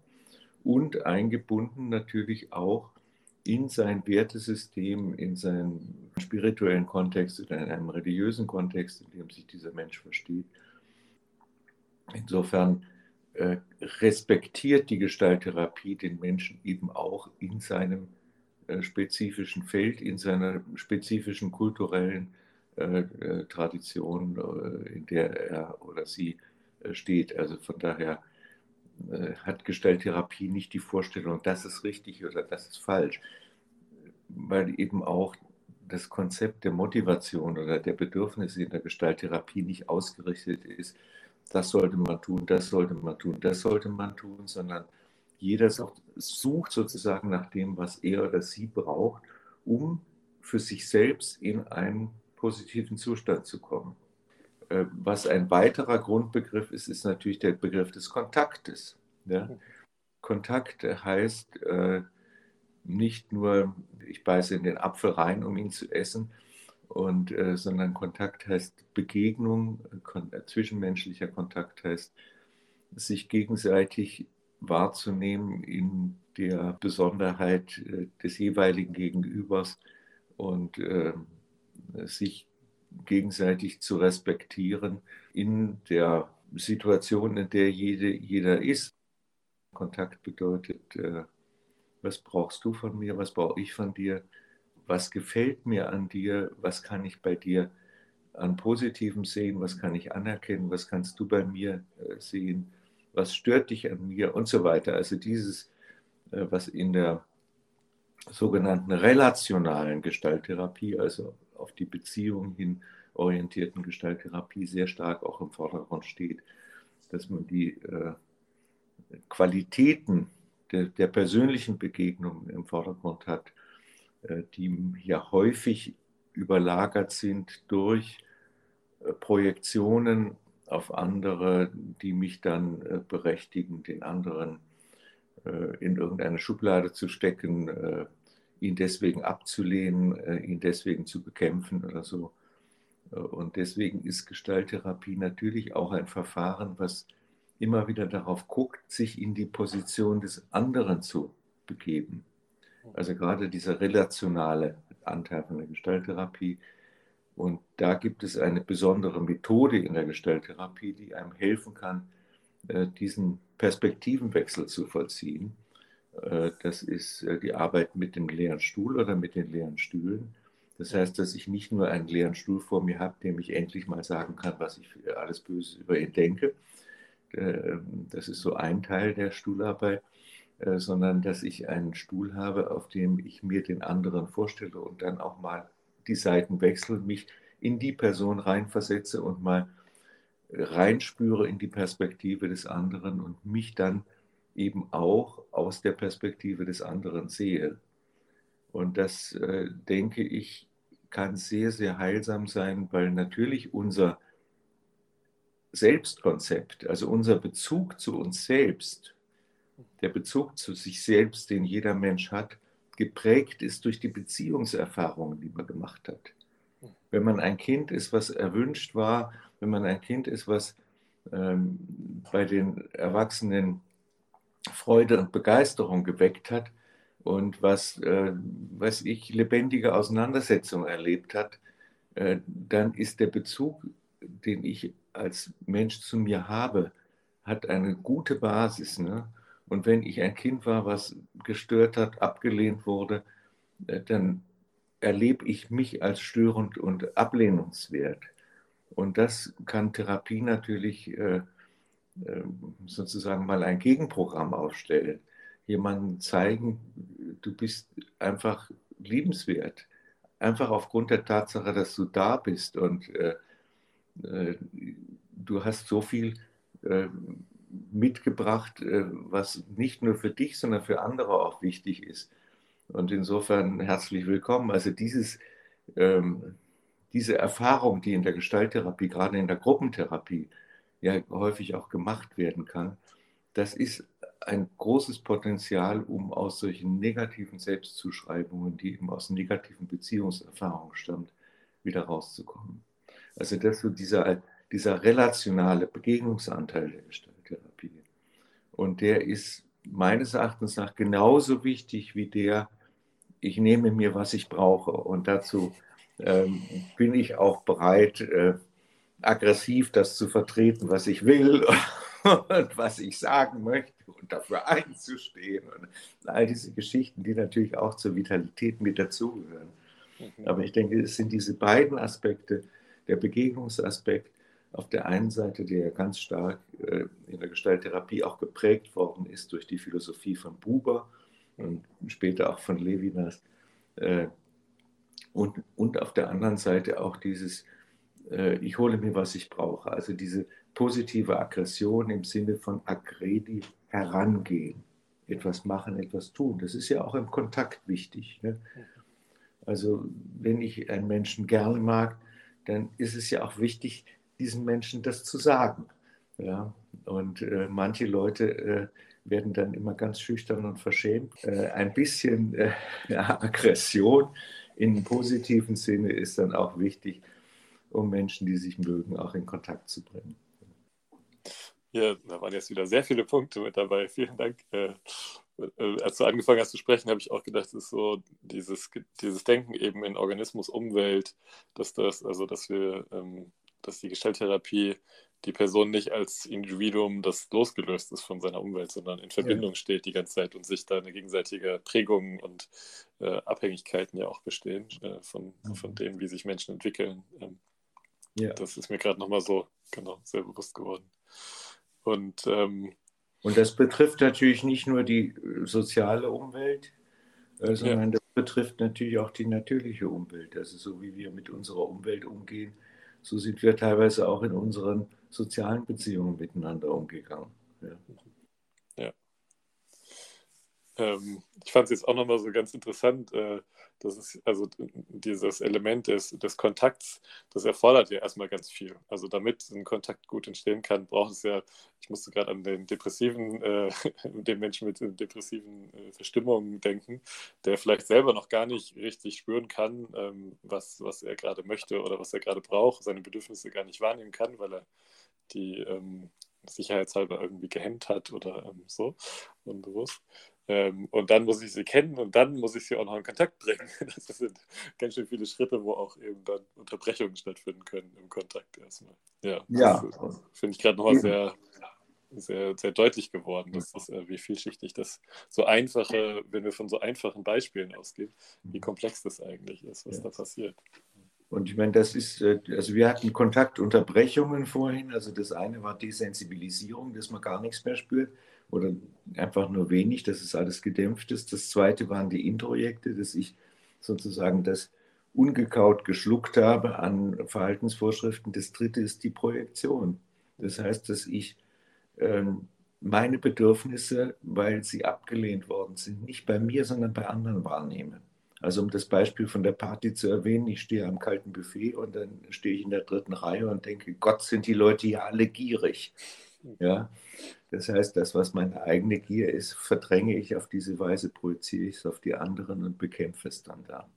[0.63, 2.91] Und eingebunden natürlich auch
[3.45, 9.47] in sein Wertesystem, in seinen spirituellen Kontext oder in einem religiösen Kontext, in dem sich
[9.47, 10.45] dieser Mensch versteht.
[12.15, 12.85] Insofern
[13.35, 18.09] äh, respektiert die Gestalttherapie den Menschen eben auch in seinem
[18.67, 22.35] äh, spezifischen Feld, in seiner spezifischen kulturellen
[22.77, 26.37] äh, äh Tradition, äh, in der er oder sie
[26.93, 27.37] steht.
[27.37, 28.23] Also von daher
[29.45, 33.21] hat Gestalttherapie nicht die Vorstellung, das ist richtig oder das ist falsch,
[34.29, 35.35] weil eben auch
[35.89, 40.97] das Konzept der Motivation oder der Bedürfnisse in der Gestalttherapie nicht ausgerichtet ist,
[41.51, 44.85] das sollte man tun, das sollte man tun, das sollte man tun, sondern
[45.39, 49.23] jeder sucht sozusagen nach dem, was er oder sie braucht,
[49.65, 50.01] um
[50.41, 53.97] für sich selbst in einen positiven Zustand zu kommen.
[54.71, 58.97] Äh, was ein weiterer Grundbegriff ist, ist natürlich der Begriff des Kontaktes.
[59.27, 59.51] Ja?
[60.23, 62.03] Kontakt heißt äh,
[62.85, 63.75] nicht nur,
[64.07, 66.31] ich beiße in den Apfel rein, um ihn zu essen,
[66.89, 72.13] und, äh, sondern Kontakt heißt Begegnung, kon zwischenmenschlicher Kontakt heißt
[72.97, 74.27] sich gegenseitig
[74.61, 79.79] wahrzunehmen in der Besonderheit äh, des jeweiligen Gegenübers
[80.37, 81.13] und äh,
[82.07, 82.50] sich
[83.07, 85.01] gegenseitig zu respektieren
[85.33, 88.95] in der Situation, in der jede, jeder ist.
[89.73, 91.25] Kontakt bedeutet, äh,
[92.03, 94.25] was brauchst du von mir, was brauche ich von dir,
[94.87, 97.71] was gefällt mir an dir, was kann ich bei dir
[98.35, 102.73] an Positivem sehen, was kann ich anerkennen, was kannst du bei mir äh, sehen?
[103.13, 104.35] Was stört dich an mir?
[104.35, 104.95] Und so weiter.
[104.95, 105.71] Also dieses,
[106.31, 107.25] äh, was in der
[108.31, 112.83] sogenannten relationalen Gestalttherapie, also auf die Beziehung hin
[113.15, 116.43] orientierten Gestalttherapie sehr stark auch im Vordergrund steht,
[117.11, 118.13] dass man die äh,
[119.29, 120.29] Qualitäten
[120.73, 123.53] der, der, persönlichen Begegnung im Vordergrund hat,
[124.23, 125.95] äh, die ja häufig
[126.33, 128.19] überlagert sind durch
[129.19, 134.61] Projektionen auf andere, die mich dann äh, berechtigen, den anderen
[135.45, 138.07] äh, in irgendeine Schublade zu stecken, äh,
[138.61, 142.33] ihn deswegen abzulehnen, ihn deswegen zu bekämpfen oder so.
[143.11, 147.07] Und deswegen ist Gestalttherapie natürlich auch ein Verfahren, was
[147.59, 151.35] immer wieder darauf guckt, sich in die Position des anderen zu
[151.67, 152.25] begeben.
[152.95, 156.59] Also gerade dieser relationale Anteil von der Gestalttherapie,
[157.37, 162.09] und da gibt es eine besondere Methode in der Gestalttherapie, die einem helfen kann,
[162.69, 165.57] äh, diesen Perspektivenwechsel zu vollziehen.
[166.23, 170.35] Äh, das ist äh, die Arbeit mit dem leeren Stuhl oder mit den leeren Stühlen.
[170.79, 173.87] Das heißt, dass ich nicht nur einen leeren Stuhl vor mir habe, dem ich endlich
[173.87, 176.55] mal sagen kann, was ich alles Böses über ihn denke.
[178.11, 180.03] Das ist so ein Teil der Stuhlarbeit,
[180.77, 185.21] sondern dass ich einen Stuhl habe, auf dem ich mir den anderen vorstelle und dann
[185.21, 185.69] auch mal
[186.09, 187.27] die Seiten wechsle, mich
[187.61, 189.69] in die Person reinversetze und mal
[190.51, 194.05] reinspüre in die Perspektive des anderen und mich dann
[194.61, 197.79] eben auch aus der Perspektive des anderen sehe.
[198.73, 200.69] Und das, äh, denke ich,
[201.09, 204.19] kann sehr, sehr heilsam sein, weil natürlich unser
[205.73, 209.15] Selbstkonzept, also unser Bezug zu uns selbst,
[210.03, 212.59] der Bezug zu sich selbst, den jeder Mensch hat,
[212.97, 216.35] geprägt ist durch die Beziehungserfahrungen, die man gemacht hat.
[217.11, 220.77] wenn man ein Kind ist, was erwünscht war, wenn man ein Kind ist, was
[221.33, 223.81] ähm, bei den Erwachsenen
[224.73, 226.71] Freude und Begeisterung geweckt hat
[227.23, 228.33] und was, äh,
[228.79, 231.59] was ich lebendige Auseinandersetzung erlebt hat,
[232.15, 233.87] äh, dann ist der Bezug,
[234.21, 236.93] den ich als Mensch zu mir habe,
[237.45, 238.99] hat eine gute Basis.
[238.99, 239.27] Ne?
[239.69, 243.23] Und wenn ich ein Kind war, was gestört hat, abgelehnt wurde,
[243.87, 244.43] äh, dann
[245.01, 248.23] erlebe ich mich als störend und ablehnungswert.
[248.91, 251.43] Und das kann Therapie natürlich äh,
[252.87, 255.21] sozusagen mal ein Gegenprogramm aufstellen.
[255.67, 256.81] Jemandem zeigen,
[257.43, 259.87] du bist einfach liebenswert.
[260.39, 263.35] Einfach aufgrund der Tatsache, dass du da bist und äh,
[264.23, 264.57] äh,
[265.37, 266.35] du hast so viel
[266.83, 267.09] äh,
[267.93, 272.31] mitgebracht, äh, was nicht nur für dich, sondern für andere auch wichtig ist.
[272.89, 274.71] Und insofern herzlich willkommen.
[274.71, 275.39] Also dieses,
[275.97, 276.57] ähm,
[277.13, 280.49] diese Erfahrung, die in der Gestalttherapie, gerade in der Gruppentherapie,
[281.01, 282.97] ja häufig auch gemacht werden kann,
[283.55, 284.05] das ist
[284.41, 291.33] ein großes Potenzial, um aus solchen negativen Selbstzuschreibungen, die eben aus negativen Beziehungserfahrungen stammt,
[291.83, 292.83] wieder rauszukommen.
[293.37, 294.43] Also das so dieser,
[294.73, 297.91] dieser relationale Begegnungsanteil der Gestalttherapie.
[298.73, 302.71] Und der ist meines Erachtens nach genauso wichtig wie der,
[303.41, 304.93] ich nehme mir, was ich brauche.
[304.93, 305.75] Und dazu
[306.19, 306.63] ähm,
[306.97, 308.55] bin ich auch bereit, äh,
[309.23, 311.65] aggressiv das zu vertreten, was ich will
[312.25, 315.65] und was ich sagen möchte und dafür einzustehen.
[315.69, 315.89] Und
[316.29, 319.69] all diese Geschichten, die natürlich auch zur Vitalität mit dazugehören.
[320.19, 320.47] Mhm.
[320.47, 322.65] Aber ich denke, es sind diese beiden Aspekte,
[323.09, 324.31] der Begegnungsaspekt
[324.73, 329.53] auf der einen Seite, der ganz stark äh, in der Gestalttherapie auch geprägt worden ist
[329.53, 331.09] durch die Philosophie von Buber
[331.57, 333.43] und später auch von Levinas.
[333.97, 334.29] Äh,
[335.33, 337.65] und, und auf der anderen Seite auch dieses,
[338.31, 339.91] äh, ich hole mir, was ich brauche.
[339.91, 344.83] Also diese positive Aggression im Sinne von aggredi, herangehen,
[345.27, 346.59] etwas machen, etwas tun.
[346.59, 348.41] Das ist ja auch im Kontakt wichtig.
[348.43, 348.61] Ne?
[349.67, 350.05] Also
[350.41, 352.17] wenn ich einen Menschen gerne mag,
[352.67, 354.05] dann ist es ja auch wichtig,
[354.39, 355.87] diesen Menschen das zu sagen.
[356.39, 356.73] Ja?
[357.05, 358.87] Und äh, manche Leute äh,
[359.25, 361.45] werden dann immer ganz schüchtern und verschämt.
[361.45, 362.73] Äh, ein bisschen äh,
[363.15, 364.29] Aggression
[364.77, 367.23] im positiven Sinne ist dann auch wichtig,
[367.91, 370.37] um Menschen, die sich mögen, auch in Kontakt zu bringen.
[371.93, 374.09] Ja, da waren jetzt wieder sehr viele Punkte mit dabei.
[374.09, 374.59] Vielen Dank.
[374.71, 374.95] Äh,
[375.77, 378.91] äh, als du angefangen hast zu sprechen, habe ich auch gedacht, es ist so dieses,
[379.21, 381.35] dieses Denken eben in Organismus, Umwelt,
[381.75, 383.51] dass das, also dass wir, ähm,
[383.83, 384.97] dass die Gestalttherapie
[385.47, 389.75] die Person nicht als Individuum, das losgelöst ist von seiner Umwelt, sondern in Verbindung ja.
[389.75, 392.69] steht die ganze Zeit und sich da eine gegenseitige Prägung und
[393.21, 395.75] äh, Abhängigkeiten ja auch bestehen äh, von, mhm.
[395.75, 397.25] von dem, wie sich Menschen entwickeln.
[397.41, 397.59] Ähm,
[398.39, 398.53] ja.
[398.55, 401.05] Das ist mir gerade nochmal so genau sehr bewusst geworden.
[402.03, 402.93] Und, ähm,
[403.43, 406.93] und das betrifft natürlich nicht nur die äh, soziale Umwelt,
[407.59, 408.19] äh, sondern ja.
[408.19, 410.57] das betrifft natürlich auch die natürliche Umwelt.
[410.57, 412.75] Also so wie wir mit unserer Umwelt umgehen,
[413.23, 417.51] so sind wir teilweise auch in unseren sozialen Beziehungen miteinander umgegangen.
[417.83, 417.89] Ja.
[417.89, 418.30] ja.
[421.01, 423.61] Ähm, ich fand es jetzt auch nochmal so ganz interessant, äh,
[424.01, 424.69] das ist also
[425.09, 427.21] dieses Element des, des Kontakts,
[427.53, 428.97] das erfordert ja erstmal ganz viel.
[429.09, 431.63] Also damit ein Kontakt gut entstehen kann, braucht es ja,
[432.01, 433.91] ich musste gerade an den depressiven, äh,
[434.25, 437.21] den Menschen mit depressiven äh, Verstimmungen denken,
[437.65, 442.01] der vielleicht selber noch gar nicht richtig spüren kann, ähm, was, was er gerade möchte
[442.03, 444.87] oder was er gerade braucht, seine Bedürfnisse gar nicht wahrnehmen kann, weil er
[445.53, 446.31] die ähm,
[446.69, 449.15] sicherheitshalber irgendwie gehemmt hat oder ähm, so
[449.65, 450.21] unbewusst.
[450.71, 453.25] Ähm, und dann muss ich sie kennen und dann muss ich sie auch noch in
[453.25, 453.89] Kontakt bringen.
[454.29, 454.57] Das sind
[454.99, 459.17] ganz schön viele Schritte, wo auch eben dann Unterbrechungen stattfinden können im Kontakt erstmal.
[459.43, 460.05] Ja, ja.
[460.53, 461.55] finde ich gerade nochmal sehr,
[462.31, 466.89] sehr, sehr deutlich geworden, dass das, äh, wie vielschichtig das so einfache, wenn wir von
[466.89, 468.83] so einfachen Beispielen ausgehen, wie mhm.
[468.83, 470.23] komplex das eigentlich ist, was ja.
[470.23, 470.77] da passiert.
[471.49, 475.13] Und ich meine, das ist, äh, also wir hatten Kontaktunterbrechungen vorhin.
[475.13, 478.31] Also das eine war Desensibilisierung, dass man gar nichts mehr spürt
[478.71, 478.93] oder
[479.37, 481.53] einfach nur wenig, dass es alles gedämpft ist.
[481.53, 483.55] Das zweite waren die Introjekte, dass ich
[484.01, 484.91] sozusagen das
[485.35, 488.53] ungekaut geschluckt habe an Verhaltensvorschriften.
[488.53, 490.19] Das dritte ist die Projektion.
[490.59, 491.57] Das heißt, dass ich
[492.19, 492.69] ähm,
[493.01, 498.21] meine Bedürfnisse, weil sie abgelehnt worden sind, nicht bei mir, sondern bei anderen wahrnehme.
[498.61, 502.15] Also um das Beispiel von der Party zu erwähnen, ich stehe am kalten Buffet und
[502.15, 505.47] dann stehe ich in der dritten Reihe und denke, Gott, sind die Leute hier alle
[505.47, 506.13] gierig.
[506.79, 507.11] Ja,
[507.71, 511.97] das heißt, das, was meine eigene Gier ist, verdränge ich auf diese Weise, projiziere ich
[511.97, 514.09] es auf die anderen und bekämpfe es dann da.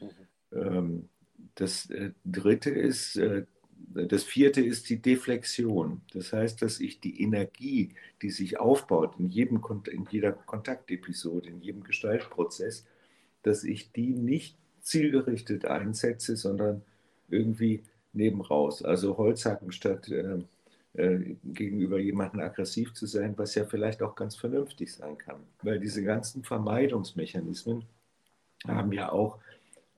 [0.00, 0.08] Mhm.
[0.52, 1.08] Ähm,
[1.56, 3.46] Das äh, dritte ist, äh,
[3.94, 6.02] das vierte ist die Deflexion.
[6.12, 9.62] Das heißt, dass ich die Energie, die sich aufbaut in, jedem,
[9.92, 12.86] in jeder Kontaktepisode, in jedem Gestaltprozess,
[13.42, 16.82] dass ich die nicht zielgerichtet einsetze, sondern
[17.28, 18.82] irgendwie nebenraus.
[18.82, 20.38] Also Holzhacken statt äh,
[20.94, 25.40] gegenüber jemandem aggressiv zu sein, was ja vielleicht auch ganz vernünftig sein kann.
[25.62, 27.84] Weil diese ganzen Vermeidungsmechanismen
[28.66, 29.38] haben ja auch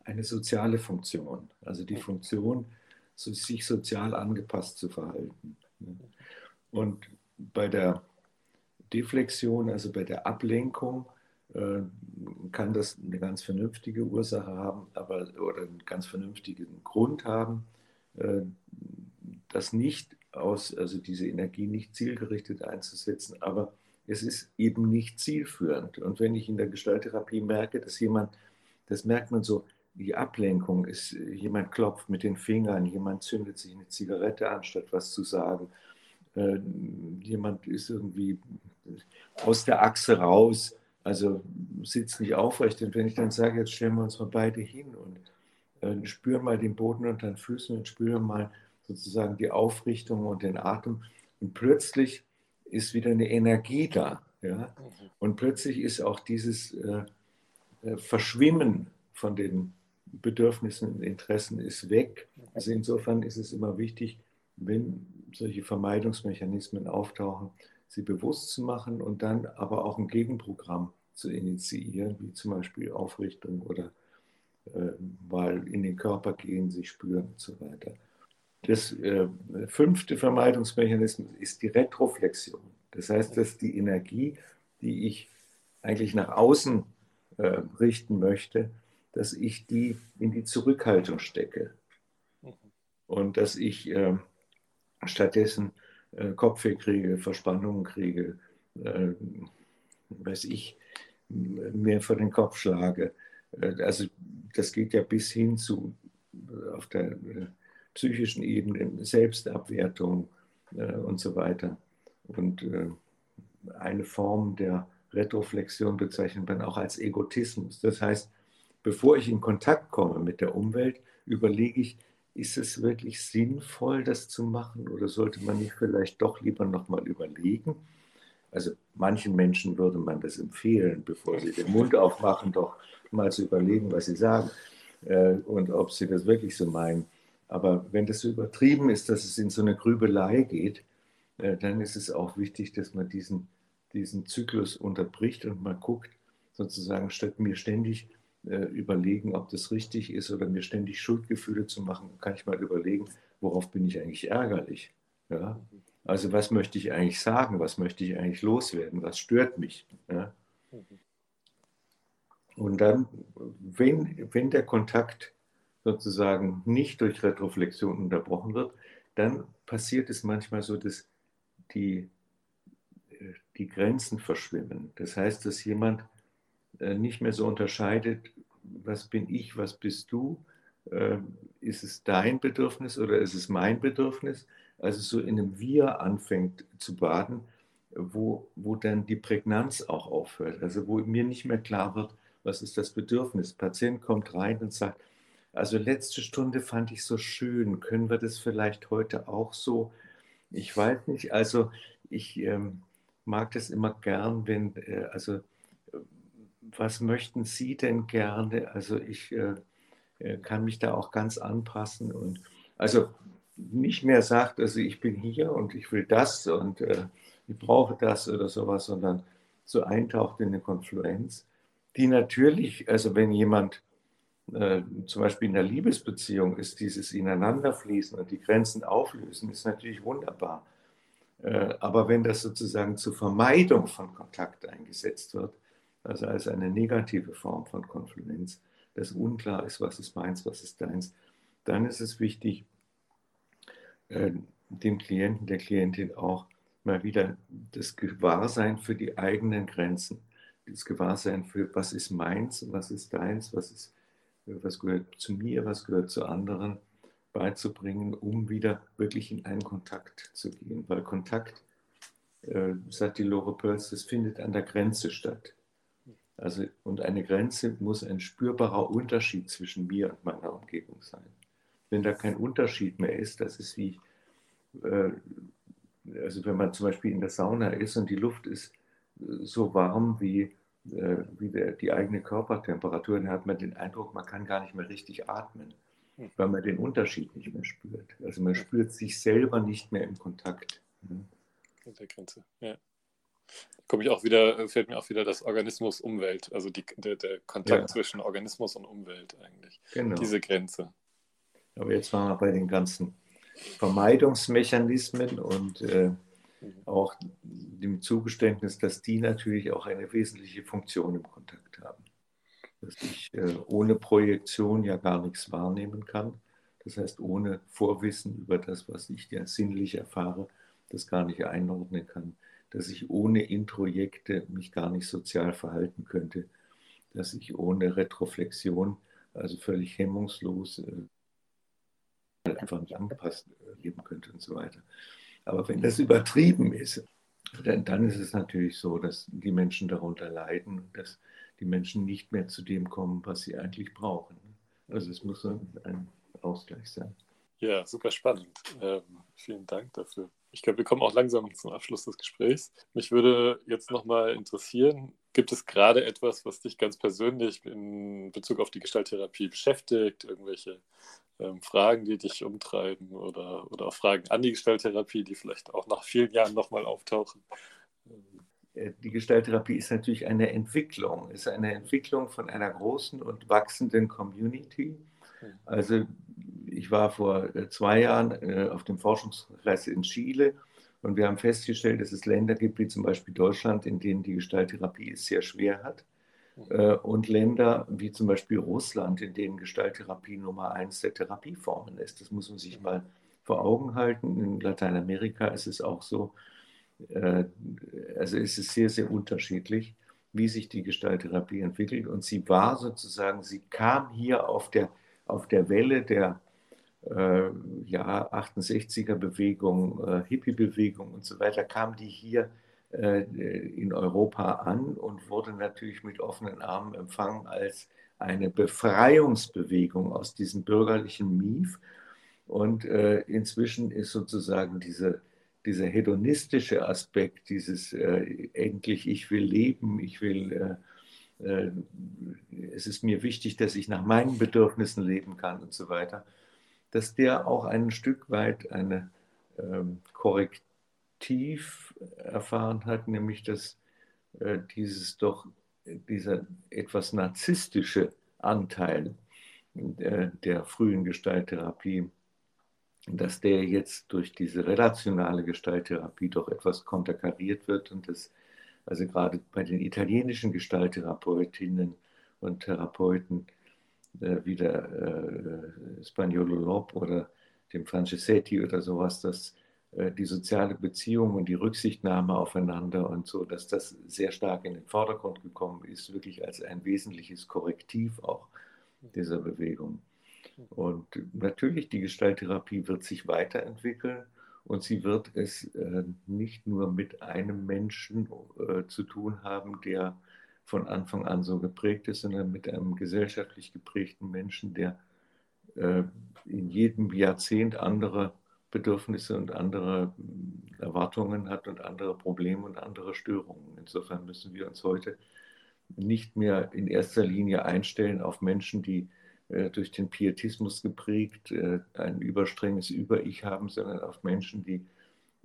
[0.05, 1.49] eine soziale Funktion.
[1.65, 2.67] Also die Funktion,
[3.15, 5.57] sich sozial angepasst zu verhalten.
[6.71, 8.03] Und bei der
[8.93, 11.07] Deflexion, also bei der Ablenkung,
[11.55, 11.83] äh,
[12.53, 17.65] kann das eine ganz vernünftige Ursache haben, aber oder einen ganz vernünftigen Grund haben,
[18.17, 18.43] äh,
[19.49, 23.73] das nicht aus, also diese Energie nicht zielgerichtet einzusetzen, aber
[24.07, 25.99] es ist eben nicht zielführend.
[25.99, 28.37] Und wenn ich in der Gestalttherapie merke, dass jemand,
[28.87, 29.65] das merkt man so,
[29.95, 34.87] die Ablenkung ist, jemand klopft mit den Fingern, jemand zündet sich eine Zigarette an, statt
[34.91, 35.69] was zu sagen.
[36.35, 36.59] Äh,
[37.21, 38.39] jemand ist irgendwie
[39.45, 41.43] aus der Achse raus, also
[41.83, 42.83] sitzt nicht aufrecht.
[42.83, 45.19] Und wenn ich dann sage, jetzt stellen wir uns mal beide hin und
[45.83, 48.51] äh, spüren mal den Boden unter den Füßen und spüren mal
[48.91, 51.05] sozusagen die Aufrichtung und den Atem.
[51.41, 52.25] Und plötzlich
[52.65, 54.23] ist wieder eine Energie da.
[54.43, 54.75] Ja?
[55.19, 57.05] Und plötzlich ist auch dieses äh,
[57.83, 59.73] äh Verschwimmen von den
[60.07, 62.29] Bedürfnissen und Interessen ist weg.
[62.53, 64.19] Also insofern ist es immer wichtig,
[64.57, 67.51] wenn solche Vermeidungsmechanismen auftauchen,
[67.87, 72.91] sie bewusst zu machen und dann aber auch ein Gegenprogramm zu initiieren, wie zum Beispiel
[72.91, 73.93] Aufrichtung oder
[74.75, 74.93] äh,
[75.29, 77.93] mal in den Körper gehen, sich spüren und so weiter.
[78.63, 79.29] Das äh,
[79.67, 82.61] fünfte Vermeidungsmechanismus ist die Retroflexion.
[82.91, 84.37] Das heißt, dass die Energie,
[84.81, 85.29] die ich
[85.83, 86.85] eigentlich nach außen
[87.39, 88.71] äh, richten möchte,
[89.13, 91.73] dass ich die in die Zurückhaltung stecke
[93.07, 94.17] und dass ich äh,
[95.05, 95.73] stattdessen
[96.13, 98.39] äh, Kopfweh kriege, Verspannungen kriege,
[98.85, 99.09] äh,
[100.11, 100.77] weiß ich,
[101.29, 103.15] mir vor den Kopf schlage.
[103.61, 104.07] Äh, also
[104.55, 105.95] das geht ja bis hin zu
[106.35, 107.47] äh, auf der äh,
[107.95, 110.29] psychischen Ebene, Selbstabwertung
[110.73, 111.77] und so weiter.
[112.29, 112.65] Und
[113.79, 117.81] eine Form der Retroflexion bezeichnet man auch als Egotismus.
[117.81, 118.31] Das heißt,
[118.83, 121.99] bevor ich in Kontakt komme mit der Umwelt, überlege ich,
[122.35, 127.07] ist es wirklich sinnvoll, das zu machen oder sollte man nicht vielleicht doch lieber nochmal
[127.07, 127.75] überlegen?
[128.53, 132.77] Also manchen Menschen würde man das empfehlen, bevor sie den Mund aufmachen, doch
[133.11, 134.51] mal zu überlegen, was sie sagen
[135.05, 137.07] äh, und ob sie das wirklich so meinen.
[137.51, 140.85] Aber wenn das so übertrieben ist, dass es in so eine Grübelei geht,
[141.39, 143.49] äh, dann ist es auch wichtig, dass man diesen,
[143.93, 146.11] diesen Zyklus unterbricht und mal guckt,
[146.53, 148.09] sozusagen statt mir ständig
[148.47, 152.63] äh, überlegen, ob das richtig ist oder mir ständig Schuldgefühle zu machen, kann ich mal
[152.63, 153.07] überlegen,
[153.41, 154.95] worauf bin ich eigentlich ärgerlich.
[155.29, 155.59] Ja?
[156.05, 159.89] Also was möchte ich eigentlich sagen, was möchte ich eigentlich loswerden, was stört mich.
[160.09, 160.33] Ja?
[162.55, 163.09] Und dann,
[163.59, 165.35] wenn, wenn der Kontakt
[165.85, 168.73] sozusagen nicht durch Retroflexion unterbrochen wird,
[169.15, 171.09] dann passiert es manchmal so, dass
[171.75, 172.09] die,
[173.11, 174.93] äh, die Grenzen verschwimmen.
[174.97, 176.03] Das heißt, dass jemand
[176.79, 178.31] äh, nicht mehr so unterscheidet,
[178.63, 180.43] was bin ich, was bist du,
[180.91, 181.19] äh,
[181.61, 184.47] ist es dein Bedürfnis oder ist es mein Bedürfnis,
[184.79, 187.41] also so in einem Wir anfängt zu baden,
[187.91, 192.15] wo, wo dann die Prägnanz auch aufhört, also wo mir nicht mehr klar wird,
[192.45, 193.57] was ist das Bedürfnis.
[193.57, 195.01] Der Patient kommt rein und sagt,
[195.53, 199.93] also letzte Stunde fand ich so schön, können wir das vielleicht heute auch so?
[200.51, 201.71] Ich weiß nicht, also
[202.09, 202.83] ich ähm,
[203.25, 205.41] mag das immer gern, wenn, äh, also
[206.77, 208.73] was möchten Sie denn gerne?
[208.73, 209.55] Also ich äh,
[210.19, 212.41] äh, kann mich da auch ganz anpassen und
[212.77, 213.09] also
[213.57, 217.05] nicht mehr sagt, also ich bin hier und ich will das und äh,
[217.49, 219.23] ich brauche das oder sowas, sondern
[219.65, 221.47] so eintaucht in eine Konfluenz,
[221.97, 223.83] die natürlich, also wenn jemand
[224.55, 230.03] äh, zum Beispiel in der Liebesbeziehung ist, dieses Ineinanderfließen und die Grenzen auflösen, ist natürlich
[230.05, 230.67] wunderbar.
[231.43, 235.55] Äh, aber wenn das sozusagen zur Vermeidung von Kontakt eingesetzt wird,
[236.03, 238.61] also als eine negative Form von Konfluenz,
[238.95, 241.15] dass unklar ist, was ist meins, was ist deins,
[241.65, 242.65] dann ist es wichtig,
[244.09, 244.33] äh,
[244.69, 246.47] dem Klienten, der Klientin auch
[246.85, 247.37] mal wieder
[247.73, 250.21] das Gewahrsein für die eigenen Grenzen,
[250.67, 253.95] das Gewahrsein für, was ist meins, was ist deins, was, ist,
[254.63, 256.79] was gehört zu mir, was gehört zu anderen,
[257.33, 260.85] beizubringen, um wieder wirklich in einen Kontakt zu gehen.
[260.89, 261.63] Weil Kontakt,
[262.43, 265.55] äh, sagt die Lore Pölz, das findet an der Grenze statt.
[266.37, 271.25] Also, und eine Grenze muss ein spürbarer Unterschied zwischen mir und meiner Umgebung sein.
[271.91, 273.99] wenn da kein Unterschied mehr ist, das ist wie,
[274.85, 275.11] äh,
[276.23, 278.73] also wenn man zum Beispiel in der Sauna ist und die Luft ist
[279.19, 280.53] so warm wie,
[280.85, 284.89] wie der, die eigene Körpertemperatur, dann hat man den Eindruck, man kann gar nicht mehr
[284.89, 285.75] richtig atmen,
[286.17, 286.31] hm.
[286.37, 288.17] weil man den Unterschied nicht mehr spürt.
[288.25, 290.81] Also man spürt sich selber nicht mehr im Kontakt.
[291.03, 292.77] Mit der Grenze, ja.
[293.89, 297.81] Komme ich auch wieder, fällt mir auch wieder das Organismus-Umwelt, also die, der, der Kontakt
[297.81, 297.87] ja.
[297.89, 299.81] zwischen Organismus und Umwelt eigentlich.
[299.93, 300.15] Genau.
[300.15, 300.93] Diese Grenze.
[301.75, 303.17] Aber jetzt waren wir bei den ganzen
[303.79, 306.13] Vermeidungsmechanismen und äh,
[306.85, 312.05] auch dem Zugeständnis, dass die natürlich auch eine wesentliche Funktion im Kontakt haben.
[312.81, 316.41] Dass ich äh, ohne Projektion ja gar nichts wahrnehmen kann.
[316.85, 320.49] Das heißt, ohne Vorwissen über das, was ich ja sinnlich erfahre,
[320.89, 322.37] das gar nicht einordnen kann.
[322.71, 326.49] Dass ich ohne Introjekte mich gar nicht sozial verhalten könnte.
[327.13, 328.97] Dass ich ohne Retroflexion,
[329.35, 331.07] also völlig hemmungslos, äh,
[332.45, 334.83] einfach nicht angepasst äh, leben könnte und so weiter.
[335.51, 337.05] Aber wenn das übertrieben ist,
[337.65, 341.19] dann, dann ist es natürlich so, dass die Menschen darunter leiden dass
[341.59, 344.37] die Menschen nicht mehr zu dem kommen, was sie eigentlich brauchen.
[344.89, 346.09] Also es muss ein
[346.41, 347.15] Ausgleich sein.
[347.59, 348.49] Ja, super spannend.
[348.81, 349.03] Ähm,
[349.35, 350.31] vielen Dank dafür.
[350.53, 352.73] Ich glaube, wir kommen auch langsam zum Abschluss des Gesprächs.
[352.95, 358.61] Mich würde jetzt nochmal interessieren, gibt es gerade etwas, was dich ganz persönlich in Bezug
[358.61, 360.25] auf die Gestalttherapie beschäftigt?
[360.25, 360.81] Irgendwelche
[361.41, 365.87] ähm, Fragen, die dich umtreiben oder, oder auch Fragen an die Gestalttherapie, die vielleicht auch
[365.87, 367.43] nach vielen Jahren nochmal auftauchen?
[368.75, 374.09] Äh, die Gestalttherapie ist natürlich eine Entwicklung, ist eine Entwicklung von einer großen und wachsenden
[374.09, 374.97] Community.
[375.41, 375.53] Hm.
[375.67, 376.07] Also
[376.67, 380.55] ich war vor äh, zwei Jahren äh, auf dem Forschungsreis in Chile
[381.03, 384.35] und wir haben festgestellt, dass es Länder gibt, wie zum Beispiel Deutschland, in denen die
[384.35, 386.05] Gestalttherapie es sehr schwer hat.
[386.69, 392.21] Äh, und Länder wie zum Beispiel Russland, in denen Gestalttherapie Nummer eins der Therapieformen ist.
[392.21, 393.03] Das muss man sich mal
[393.43, 394.41] vor Augen halten.
[394.41, 396.33] In Lateinamerika ist es auch so.
[398.19, 399.95] Also ist es sehr, sehr unterschiedlich,
[400.35, 402.07] wie sich die Gestalttherapie entwickelt.
[402.07, 404.91] Und sie war sozusagen, sie kam hier auf der,
[405.25, 406.41] auf der Welle der
[407.03, 407.51] äh,
[407.87, 412.49] ja, 68er Bewegung, äh, Hippie-Bewegung und so weiter, kam die hier äh,
[412.93, 417.89] in Europa an und wurde natürlich mit offenen Armen empfangen als
[418.21, 421.79] eine Befreiungsbewegung aus diesem bürgerlichen Mief.
[422.47, 425.23] Und äh, inzwischen ist sozusagen diese,
[425.65, 430.79] dieser hedonistische Aspekt, dieses äh, endlich ich will leben, ich will,
[431.41, 431.71] äh, äh,
[432.73, 436.25] es ist mir wichtig, dass ich nach meinen Bedürfnissen leben kann und so weiter,
[436.91, 439.11] dass der auch ein Stück weit eine
[439.59, 439.99] ähm,
[441.21, 443.79] Korrektiv erfahren hat, nämlich dass
[444.39, 445.47] äh, dieses doch,
[445.85, 449.15] dieser etwas narzisstische Anteil
[449.99, 452.09] äh, der frühen Gestalttherapie,
[453.07, 458.33] dass der jetzt durch diese relationale Gestalttherapie doch etwas konterkariert wird und dass
[458.87, 461.95] also gerade bei den italienischen Gestalttherapeutinnen
[462.41, 463.47] und Therapeuten
[464.21, 467.29] äh, wie der äh, Spagnolo Lob oder
[467.75, 469.55] dem Francesetti oder sowas, dass
[469.93, 474.87] die soziale Beziehung und die Rücksichtnahme aufeinander und so, dass das sehr stark in den
[474.87, 478.47] Vordergrund gekommen ist, wirklich als ein wesentliches Korrektiv auch
[479.15, 479.99] dieser Bewegung.
[480.69, 484.25] Und natürlich, die Gestalttherapie wird sich weiterentwickeln
[484.65, 488.29] und sie wird es äh, nicht nur mit einem Menschen
[488.59, 490.17] äh, zu tun haben, der
[490.65, 494.99] von Anfang an so geprägt ist, sondern mit einem gesellschaftlich geprägten Menschen, der
[495.75, 496.03] äh,
[496.45, 498.33] in jedem Jahrzehnt andere
[498.71, 503.77] Bedürfnisse und andere hm, Erwartungen hat und andere Probleme und andere Störungen.
[503.79, 505.19] Insofern müssen wir uns heute
[505.97, 509.09] nicht mehr in erster Linie einstellen auf Menschen, die
[509.49, 514.87] äh, durch den Pietismus geprägt äh, ein überstrenges Über-Ich haben, sondern auf Menschen, die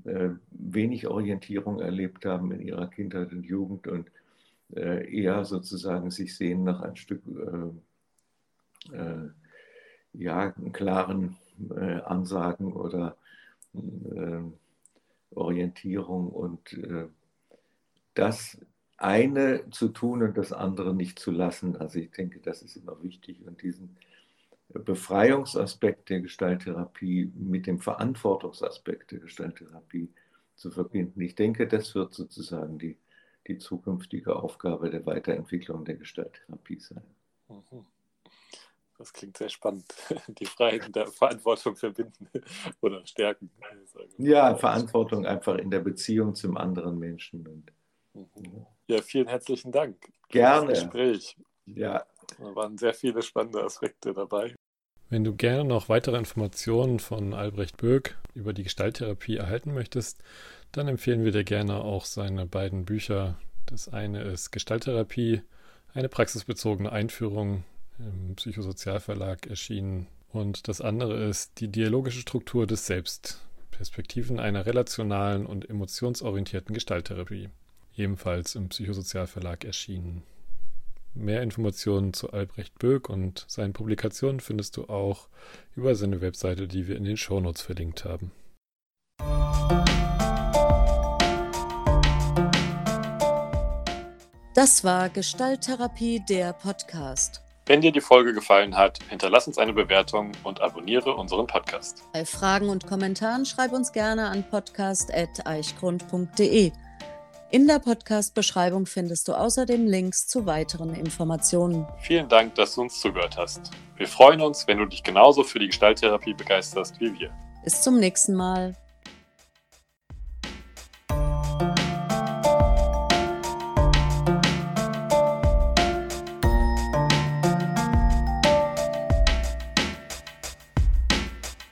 [0.03, 4.11] äh, wenig Orientierung erlebt haben in ihrer Kindheit und Jugend und
[4.75, 7.21] äh, eher sozusagen sich sehen nach ein Stück
[8.91, 9.29] äh, äh,
[10.13, 11.35] ja, klaren
[11.75, 13.17] äh, Ansagen oder
[13.73, 14.41] äh,
[15.31, 17.07] Orientierung und äh,
[18.13, 18.57] das
[18.97, 21.75] eine zu tun und das andere nicht zu lassen.
[21.75, 23.97] Also ich denke, das ist immer wichtig und diesen
[24.69, 30.09] Befreiungsaspekt der Gestalttherapie mit dem Verantwortungsaspekt der Gestalttherapie
[30.55, 31.21] zu verbinden.
[31.21, 32.97] Ich denke, das wird sozusagen die
[33.47, 37.03] die zukünftige Aufgabe der Weiterentwicklung der Gestalttherapie sein.
[37.47, 37.85] Mhm.
[38.97, 39.85] Das klingt sehr spannend.
[40.27, 42.29] Die Freiheit und der Verantwortung verbinden
[42.81, 43.49] oder stärken.
[44.17, 47.45] Ja, Verantwortung einfach in der Beziehung zum anderen Menschen.
[47.47, 47.71] Und,
[48.13, 48.65] mhm.
[48.87, 49.01] ja.
[49.01, 49.97] vielen herzlichen Dank.
[50.29, 50.69] Gerne.
[50.69, 51.37] Das Gespräch.
[51.65, 52.05] Ja.
[52.39, 54.55] Da waren sehr viele spannende Aspekte dabei.
[55.09, 60.23] Wenn du gerne noch weitere Informationen von Albrecht Böck über die Gestalttherapie erhalten möchtest,
[60.71, 63.37] dann empfehlen wir dir gerne auch seine beiden Bücher.
[63.67, 65.43] Das eine ist Gestalttherapie,
[65.93, 67.63] eine praxisbezogene Einführung
[67.99, 70.07] im Psychosozialverlag erschienen.
[70.31, 73.41] Und das andere ist die dialogische Struktur des Selbst,
[73.71, 77.49] Perspektiven einer relationalen und emotionsorientierten Gestalttherapie,
[77.95, 80.23] ebenfalls im Psychosozialverlag erschienen.
[81.13, 85.29] Mehr Informationen zu Albrecht Böck und seinen Publikationen findest du auch
[85.73, 88.31] über seine Webseite, die wir in den Shownotes verlinkt haben.
[94.53, 97.44] Das war Gestalttherapie, der Podcast.
[97.67, 102.03] Wenn dir die Folge gefallen hat, hinterlass uns eine Bewertung und abonniere unseren Podcast.
[102.13, 106.71] Bei Fragen und Kommentaren schreib uns gerne an podcast.eichgrund.de.
[107.49, 111.87] In der Podcast-Beschreibung findest du außerdem Links zu weiteren Informationen.
[112.01, 113.71] Vielen Dank, dass du uns zugehört hast.
[113.95, 117.31] Wir freuen uns, wenn du dich genauso für die Gestalttherapie begeisterst wie wir.
[117.63, 118.75] Bis zum nächsten Mal.